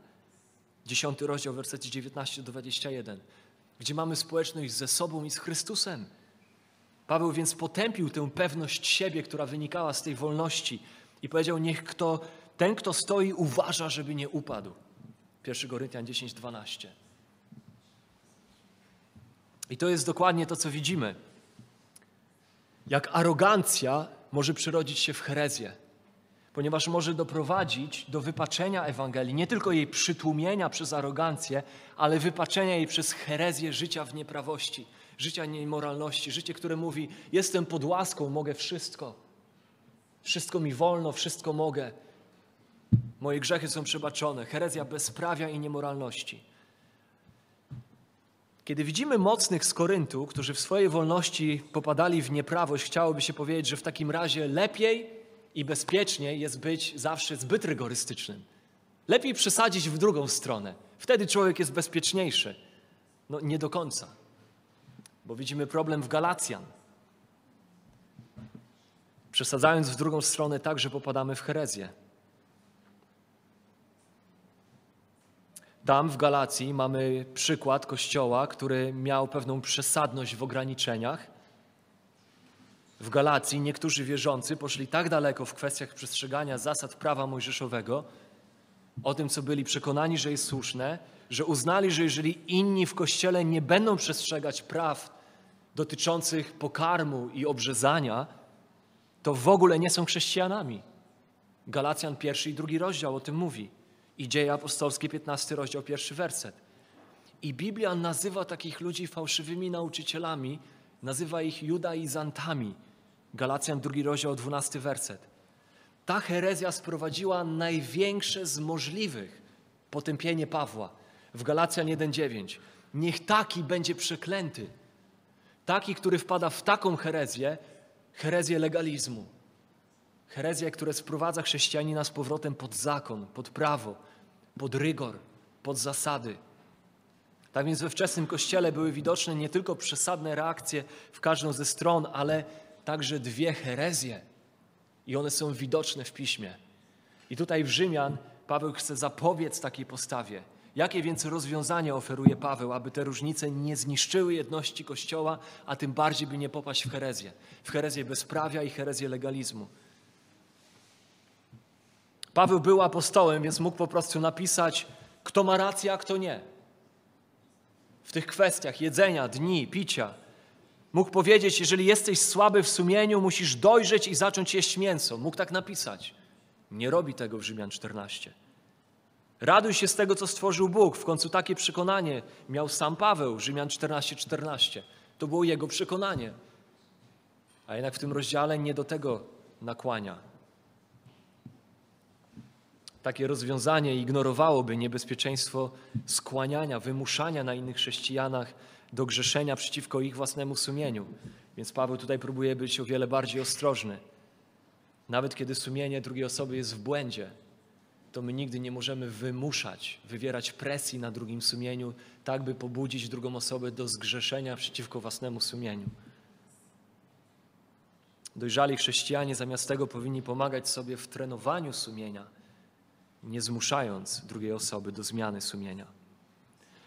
Dziesiąty 0.87 1.27
rozdział, 1.27 1.55
wersety 1.55 1.91
19 1.91 2.43
do 2.43 2.53
21, 2.53 3.21
gdzie 3.79 3.95
mamy 3.95 4.17
społeczność 4.17 4.73
ze 4.73 4.89
sobą 4.89 5.25
i 5.25 5.31
z 5.31 5.39
Chrystusem. 5.39 6.05
Paweł 7.07 7.33
więc 7.33 7.55
potępił 7.55 8.11
tę 8.11 8.31
pewność 8.31 8.87
siebie, 8.87 9.23
która 9.23 9.47
wynikała 9.47 9.93
z 9.93 10.03
tej 10.03 10.15
wolności 10.15 10.83
i 11.23 11.29
powiedział: 11.29 11.59
Niech 11.59 11.85
kto, 11.85 12.21
ten, 12.57 12.75
kto 12.75 12.93
stoi, 12.93 13.33
uważa, 13.33 13.89
żeby 13.89 14.15
nie 14.15 14.29
upadł. 14.29 14.73
1 15.47 15.71
Koryntian 15.71 16.07
10, 16.07 16.35
12. 16.35 16.93
I 19.71 19.77
to 19.77 19.89
jest 19.89 20.07
dokładnie 20.07 20.47
to, 20.47 20.57
co 20.57 20.71
widzimy. 20.71 21.15
Jak 22.87 23.09
arogancja 23.13 24.09
może 24.35 24.55
przyrodzić 24.55 24.99
się 24.99 25.13
w 25.13 25.21
herezję, 25.21 25.73
ponieważ 26.53 26.89
może 26.89 27.15
doprowadzić 27.15 28.07
do 28.11 28.21
wypaczenia 28.21 28.85
Ewangelii, 28.85 29.35
nie 29.35 29.47
tylko 29.47 29.73
jej 29.73 29.87
przytłumienia 29.87 30.69
przez 30.69 30.93
arogancję, 30.93 31.63
ale 31.97 32.19
wypaczenia 32.19 32.77
jej 32.77 32.87
przez 32.87 33.13
herezję 33.13 33.73
życia 33.73 34.05
w 34.05 34.15
nieprawości, 34.15 34.87
życia 35.19 35.47
niemoralności, 35.47 36.33
życie, 36.33 36.55
które 36.55 36.77
mówi: 36.77 37.09
Jestem 37.33 37.67
pod 37.67 37.85
łaską, 37.85 38.31
mogę 38.31 38.55
wszystko. 38.55 39.15
Wszystko 40.23 40.61
mi 40.61 40.75
wolno, 40.75 41.13
wszystko 41.13 41.53
mogę. 41.53 41.93
Moje 43.21 43.41
grzechy 43.41 43.69
są 43.69 43.85
przebaczone. 43.85 44.47
Herezja 44.47 44.85
bezprawia 44.85 45.49
i 45.49 45.59
niemoralności. 45.59 46.54
Kiedy 48.65 48.85
widzimy 48.85 49.19
mocnych 49.19 49.65
z 49.65 49.75
Koryntu, 49.75 50.27
którzy 50.27 50.55
w 50.55 50.61
swojej 50.61 50.89
wolności 50.89 51.63
popadali 51.73 52.23
w 52.23 52.31
nieprawość, 52.31 52.85
chciałoby 52.85 53.21
się 53.21 53.33
powiedzieć, 53.33 53.67
że 53.67 53.77
w 53.77 53.83
takim 53.83 54.11
razie 54.11 54.49
lepiej 54.49 55.11
i 55.55 55.65
bezpieczniej 55.65 56.41
jest 56.41 56.61
być 56.61 57.01
zawsze 57.01 57.37
zbyt 57.37 57.65
rygorystycznym. 57.65 58.45
Lepiej 59.09 59.35
przesadzić 59.35 59.89
w 59.89 59.99
drugą 59.99 60.29
stronę. 60.29 60.75
Wtedy 60.99 61.27
człowiek 61.27 61.59
jest 61.59 61.73
bezpieczniejszy. 61.73 62.55
No 63.31 63.41
nie 63.41 63.59
do 63.59 63.71
końca. 63.71 64.09
Bo 65.25 65.37
widzimy 65.37 65.67
problem 65.67 66.03
w 66.03 66.09
Galacjan. 66.09 66.65
Przesadzając 69.33 69.91
w 69.91 69.97
drugą 69.97 70.21
stronę, 70.21 70.61
także 70.61 70.91
popadamy 70.91 71.35
w 71.35 71.41
herezję. 71.41 71.89
Tam 75.85 76.09
w 76.09 76.17
Galacji 76.17 76.75
mamy 76.75 77.25
przykład 77.35 77.87
kościoła, 77.87 78.47
który 78.47 78.93
miał 78.93 79.29
pewną 79.29 79.61
przesadność 79.61 80.37
w 80.37 80.43
ograniczeniach. 80.43 81.27
W 83.01 83.11
Galacji 83.11 83.61
niektórzy 83.61 84.05
wierzący 84.05 84.57
poszli 84.57 84.87
tak 84.87 85.09
daleko 85.09 85.45
w 85.45 85.55
kwestiach 85.55 85.95
przestrzegania 85.95 86.59
zasad 86.59 86.95
prawa 86.95 87.27
mojżeszowego, 87.27 88.05
o 89.03 89.15
tym, 89.15 89.29
co 89.29 89.43
byli 89.43 89.65
przekonani, 89.65 90.19
że 90.19 90.31
jest 90.31 90.45
słuszne, 90.45 90.99
że 91.31 91.45
uznali, 91.45 91.91
że 91.91 92.03
jeżeli 92.03 92.55
inni 92.57 92.87
w 92.87 92.95
kościele 92.95 93.45
nie 93.45 93.63
będą 93.63 93.97
przestrzegać 93.97 94.63
praw 94.63 95.19
dotyczących 95.75 96.53
pokarmu 96.53 97.29
i 97.29 97.47
obrzezania, 97.47 98.27
to 99.23 99.35
w 99.35 99.49
ogóle 99.49 99.79
nie 99.79 99.91
są 99.91 100.05
chrześcijanami. 100.05 100.83
Galacjan 101.67 102.17
pierwszy 102.17 102.51
i 102.51 102.55
drugi 102.55 102.79
rozdział 102.79 103.17
o 103.17 103.21
tym 103.21 103.35
mówi 103.35 103.71
i 104.19 104.29
Dzieje 104.29 104.53
Apostolskie, 104.53 105.09
15 105.09 105.57
rozdział, 105.57 105.83
pierwszy 105.83 106.15
werset. 106.15 106.55
I 107.43 107.55
Biblia 107.55 107.95
nazywa 107.95 108.45
takich 108.45 108.81
ludzi 108.81 109.07
fałszywymi 109.07 109.71
nauczycielami, 109.71 110.59
nazywa 111.03 111.43
ich 111.43 111.63
judaizantami. 111.63 112.75
Galacjan, 113.35 113.81
drugi 113.81 114.03
rozdział, 114.03 114.37
12 114.37 114.81
werset. 114.81 115.27
Ta 116.07 116.21
herezja 116.21 116.73
sprowadziła 116.73 117.45
największe 117.45 118.47
z 118.47 118.59
możliwych 118.59 119.43
potępienie 119.91 120.47
Pawła. 120.47 120.91
W 121.35 121.43
Galacjan 121.43 121.87
1,9. 121.87 122.59
Niech 122.95 123.27
taki 123.27 123.63
będzie 123.63 123.95
przeklęty. 123.95 124.67
Taki, 125.67 125.95
który 125.95 126.19
wpada 126.19 126.51
w 126.51 126.63
taką 126.63 126.97
herezję, 126.97 127.59
herezję 128.13 128.59
legalizmu, 128.59 129.27
Herezja, 130.29 130.71
które 130.71 130.93
sprowadza 130.93 131.43
chrześcijanina 131.43 132.05
z 132.05 132.11
powrotem 132.11 132.55
pod 132.55 132.75
zakon, 132.75 133.27
pod 133.27 133.51
prawo, 133.51 133.95
pod 134.59 134.75
rygor, 134.75 135.19
pod 135.63 135.79
zasady. 135.79 136.37
Tak 137.53 137.67
więc 137.67 137.83
we 137.83 137.91
wczesnym 137.91 138.27
kościele 138.27 138.73
były 138.73 138.93
widoczne 138.93 139.35
nie 139.35 139.49
tylko 139.49 139.77
przesadne 139.77 140.35
reakcje 140.35 140.85
w 141.13 141.21
każdą 141.21 141.53
ze 141.53 141.65
stron, 141.65 142.07
ale 142.13 142.45
także 142.85 143.21
dwie 143.21 143.53
herezje 143.53 144.21
i 145.07 145.17
one 145.17 145.31
są 145.31 145.53
widoczne 145.53 146.05
w 146.05 146.13
piśmie. 146.13 146.55
I 147.31 147.37
tutaj 147.37 147.65
w 147.65 147.69
Rzymian 147.69 148.17
Paweł 148.47 148.73
chce 148.73 148.97
zapobiec 148.97 149.61
takiej 149.61 149.87
postawie. 149.87 150.43
Jakie 150.77 151.03
więc 151.03 151.25
rozwiązania 151.25 151.95
oferuje 151.95 152.37
Paweł, 152.37 152.73
aby 152.73 152.91
te 152.91 153.05
różnice 153.05 153.51
nie 153.51 153.77
zniszczyły 153.77 154.35
jedności 154.35 154.85
Kościoła, 154.85 155.39
a 155.67 155.77
tym 155.77 155.93
bardziej 155.93 156.29
by 156.29 156.39
nie 156.39 156.49
popaść 156.49 156.87
w 156.87 156.91
herezję, 156.91 157.33
w 157.63 157.71
herezję 157.71 158.05
bezprawia 158.05 158.63
i 158.63 158.71
herezję 158.71 159.09
legalizmu. 159.09 159.67
Paweł 162.35 162.61
był 162.61 162.83
apostołem, 162.83 163.43
więc 163.43 163.61
mógł 163.61 163.77
po 163.77 163.87
prostu 163.87 164.21
napisać, 164.21 164.87
kto 165.25 165.45
ma 165.45 165.57
rację, 165.57 165.93
a 165.93 165.99
kto 165.99 166.17
nie. 166.17 166.41
W 168.03 168.13
tych 168.13 168.27
kwestiach 168.27 168.81
jedzenia, 168.81 169.29
dni, 169.29 169.67
picia. 169.67 170.15
Mógł 170.93 171.11
powiedzieć, 171.11 171.61
jeżeli 171.61 171.87
jesteś 171.87 172.21
słaby 172.21 172.63
w 172.63 172.69
sumieniu, 172.69 173.21
musisz 173.21 173.57
dojrzeć 173.57 174.09
i 174.09 174.15
zacząć 174.15 174.55
jeść 174.55 174.77
mięso. 174.77 175.17
Mógł 175.17 175.37
tak 175.37 175.53
napisać. 175.53 176.15
Nie 176.71 176.91
robi 176.91 177.15
tego 177.15 177.39
w 177.39 177.43
Rzymian 177.43 177.71
14. 177.71 178.33
Raduj 179.41 179.75
się 179.75 179.89
z 179.89 179.95
tego, 179.95 180.15
co 180.15 180.27
stworzył 180.27 180.69
Bóg. 180.69 180.97
W 180.97 181.05
końcu 181.05 181.29
takie 181.29 181.55
przekonanie 181.55 182.23
miał 182.49 182.69
sam 182.69 182.97
Paweł, 182.97 183.41
Rzymian 183.41 183.69
14, 183.69 184.17
14. 184.17 184.83
To 185.19 185.27
było 185.27 185.45
jego 185.45 185.69
przekonanie. 185.69 186.33
A 187.67 187.75
jednak 187.75 187.95
w 187.95 187.99
tym 187.99 188.13
rozdziale 188.13 188.59
nie 188.59 188.75
do 188.75 188.85
tego 188.85 189.21
nakłania. 189.63 190.34
Takie 193.05 193.27
rozwiązanie 193.27 193.97
ignorowałoby 193.97 194.77
niebezpieczeństwo 194.77 195.71
skłaniania, 196.07 196.81
wymuszania 196.81 197.45
na 197.45 197.55
innych 197.55 197.77
chrześcijanach 197.77 198.55
do 198.93 199.07
grzeszenia 199.07 199.57
przeciwko 199.57 200.01
ich 200.01 200.17
własnemu 200.17 200.57
sumieniu. 200.57 201.07
Więc 201.57 201.73
Paweł 201.73 201.97
tutaj 201.97 202.19
próbuje 202.19 202.57
być 202.57 202.81
o 202.81 202.85
wiele 202.85 203.07
bardziej 203.07 203.41
ostrożny. 203.41 203.99
Nawet 205.09 205.35
kiedy 205.35 205.55
sumienie 205.55 206.01
drugiej 206.01 206.25
osoby 206.25 206.57
jest 206.57 206.75
w 206.75 206.79
błędzie, 206.79 207.31
to 208.13 208.23
my 208.23 208.33
nigdy 208.33 208.61
nie 208.61 208.73
możemy 208.73 209.11
wymuszać, 209.11 210.01
wywierać 210.05 210.53
presji 210.53 210.99
na 210.99 211.11
drugim 211.11 211.43
sumieniu, 211.43 211.95
tak 212.25 212.43
by 212.43 212.55
pobudzić 212.55 213.09
drugą 213.09 213.37
osobę 213.37 213.71
do 213.71 213.89
zgrzeszenia 213.89 214.57
przeciwko 214.57 215.01
własnemu 215.01 215.41
sumieniu. 215.41 215.87
Dojrzali 218.37 218.77
chrześcijanie 218.77 219.35
zamiast 219.35 219.69
tego 219.69 219.87
powinni 219.87 220.23
pomagać 220.23 220.69
sobie 220.69 220.97
w 220.97 221.09
trenowaniu 221.09 221.73
sumienia, 221.73 222.27
nie 223.25 223.41
zmuszając 223.41 224.27
drugiej 224.27 224.53
osoby 224.53 224.93
do 224.93 225.03
zmiany 225.03 225.41
sumienia. 225.41 225.87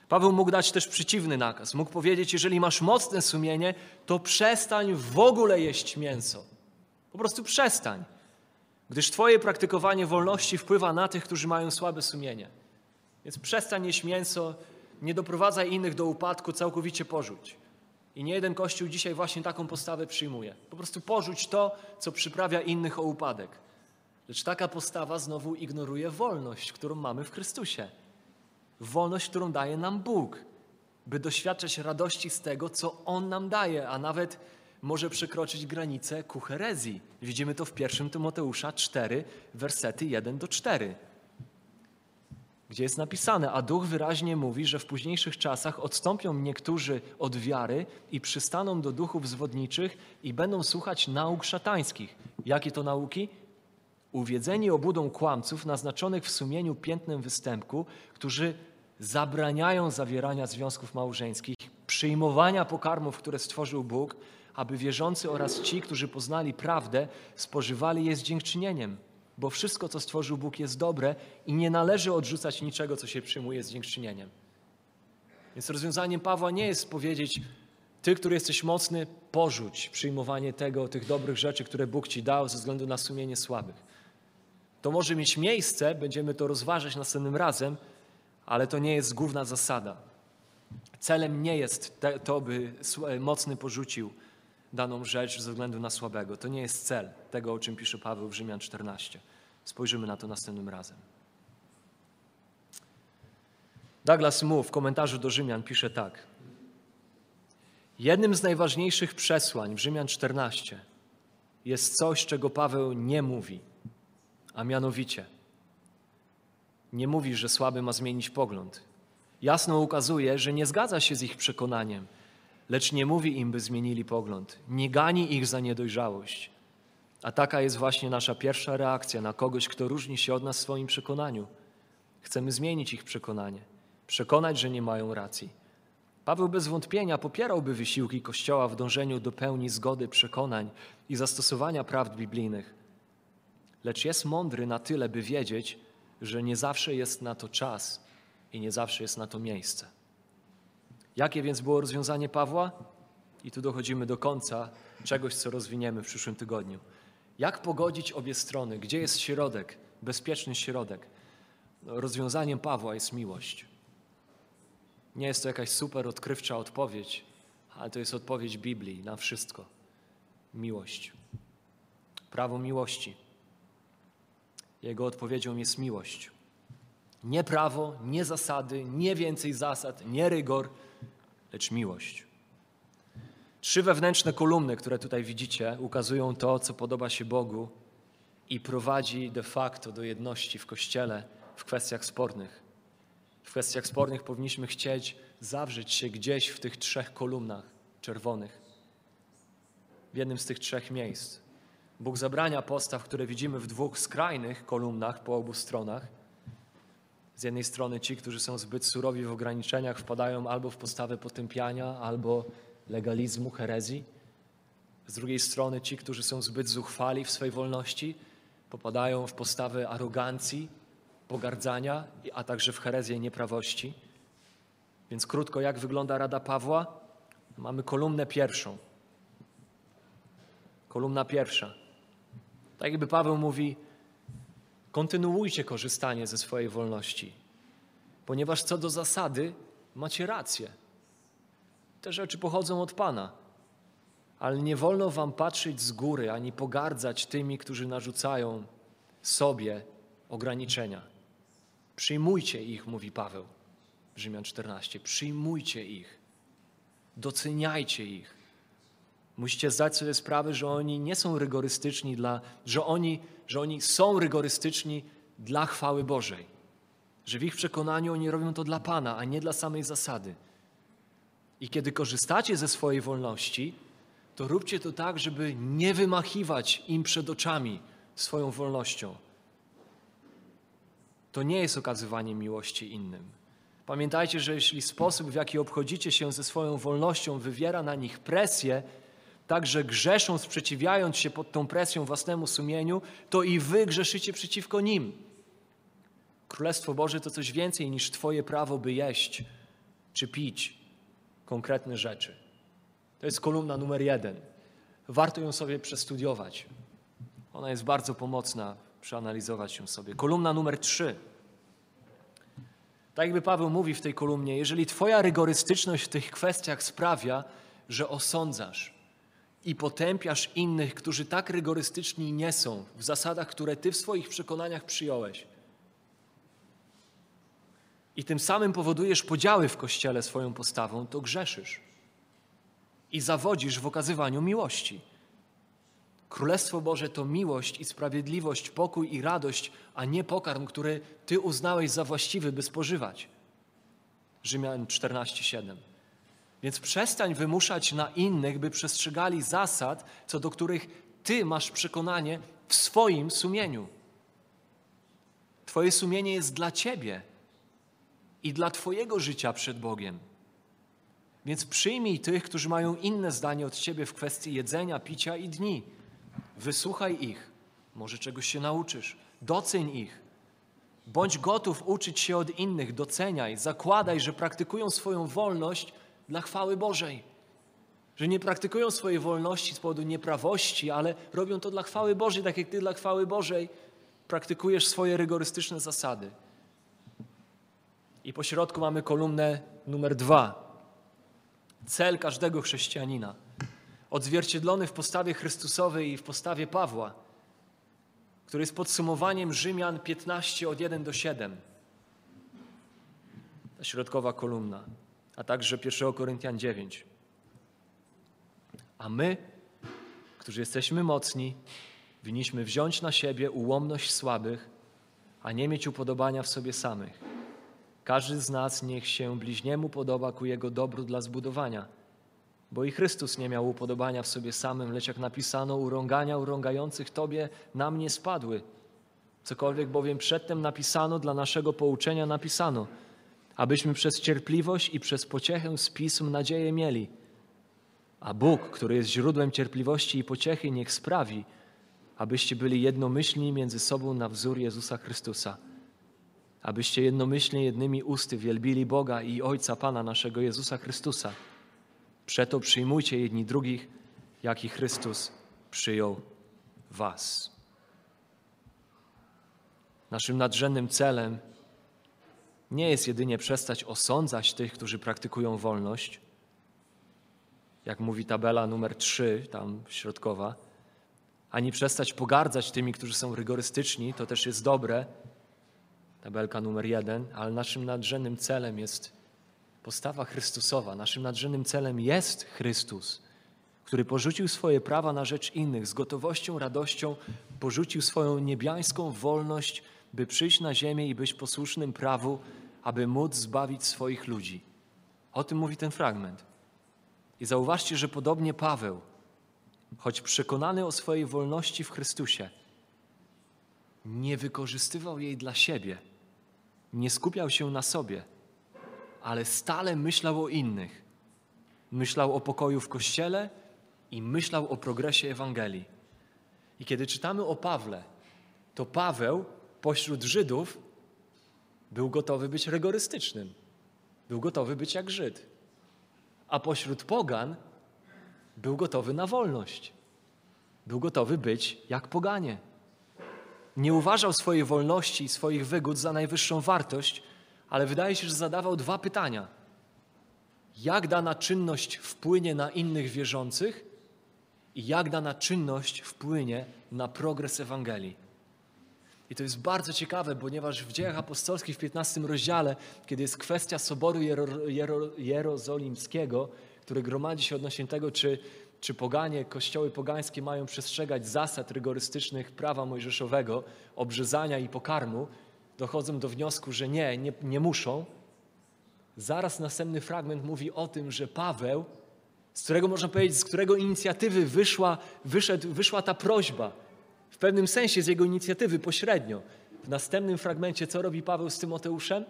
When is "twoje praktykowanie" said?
9.12-10.06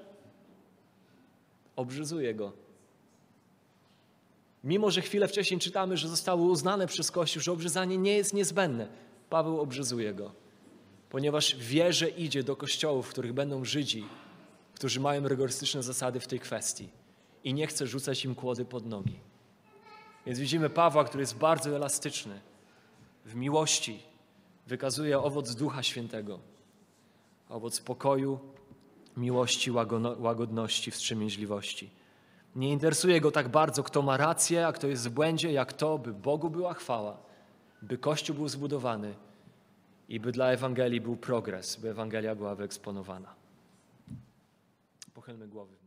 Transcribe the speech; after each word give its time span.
Obrzezuje 1.75 2.35
go. 2.35 2.53
Mimo, 4.63 4.91
że 4.91 5.01
chwilę 5.01 5.27
wcześniej 5.27 5.59
czytamy, 5.59 5.97
że 5.97 6.07
zostało 6.07 6.45
uznane 6.45 6.87
przez 6.87 7.11
Kościół, 7.11 7.41
że 7.41 7.51
obrzezanie 7.51 7.97
nie 7.97 8.17
jest 8.17 8.33
niezbędne, 8.33 8.87
Paweł 9.29 9.61
obrzezuje 9.61 10.13
go, 10.13 10.31
ponieważ 11.09 11.55
wie, 11.55 11.93
że 11.93 12.09
idzie 12.09 12.43
do 12.43 12.55
kościołów, 12.55 13.07
w 13.07 13.09
których 13.09 13.33
będą 13.33 13.65
Żydzi, 13.65 14.05
którzy 14.73 14.99
mają 14.99 15.27
rygorystyczne 15.27 15.83
zasady 15.83 16.19
w 16.19 16.27
tej 16.27 16.39
kwestii 16.39 16.89
i 17.43 17.53
nie 17.53 17.67
chce 17.67 17.87
rzucać 17.87 18.25
im 18.25 18.35
kłody 18.35 18.65
pod 18.65 18.85
nogi. 18.85 19.19
Więc 20.25 20.39
widzimy 20.39 20.69
Pawła, 20.69 21.03
który 21.03 21.21
jest 21.21 21.35
bardzo 21.35 21.75
elastyczny 21.75 22.39
w 23.25 23.35
miłości, 23.35 23.99
wykazuje 24.67 25.19
owoc 25.19 25.55
Ducha 25.55 25.83
Świętego, 25.83 26.39
owoc 27.49 27.79
pokoju, 27.81 28.39
miłości, 29.17 29.71
łagodności, 30.19 30.91
wstrzemięźliwości. 30.91 31.89
Nie 32.55 32.71
interesuje 32.71 33.21
go 33.21 33.31
tak 33.31 33.49
bardzo, 33.49 33.83
kto 33.83 34.01
ma 34.01 34.17
rację, 34.17 34.67
a 34.67 34.71
kto 34.71 34.87
jest 34.87 35.07
w 35.07 35.11
błędzie, 35.11 35.51
jak 35.51 35.73
to, 35.73 35.97
by 35.97 36.13
Bogu 36.13 36.49
była 36.49 36.73
chwała, 36.73 37.17
by 37.81 37.97
Kościół 37.97 38.35
był 38.35 38.47
zbudowany 38.47 39.15
i 40.09 40.19
by 40.19 40.31
dla 40.31 40.51
Ewangelii 40.51 41.01
był 41.01 41.15
progres, 41.15 41.75
by 41.75 41.89
Ewangelia 41.89 42.35
była 42.35 42.55
wyeksponowana. 42.55 43.35
Pochylmy 45.13 45.47
głowy. 45.47 45.86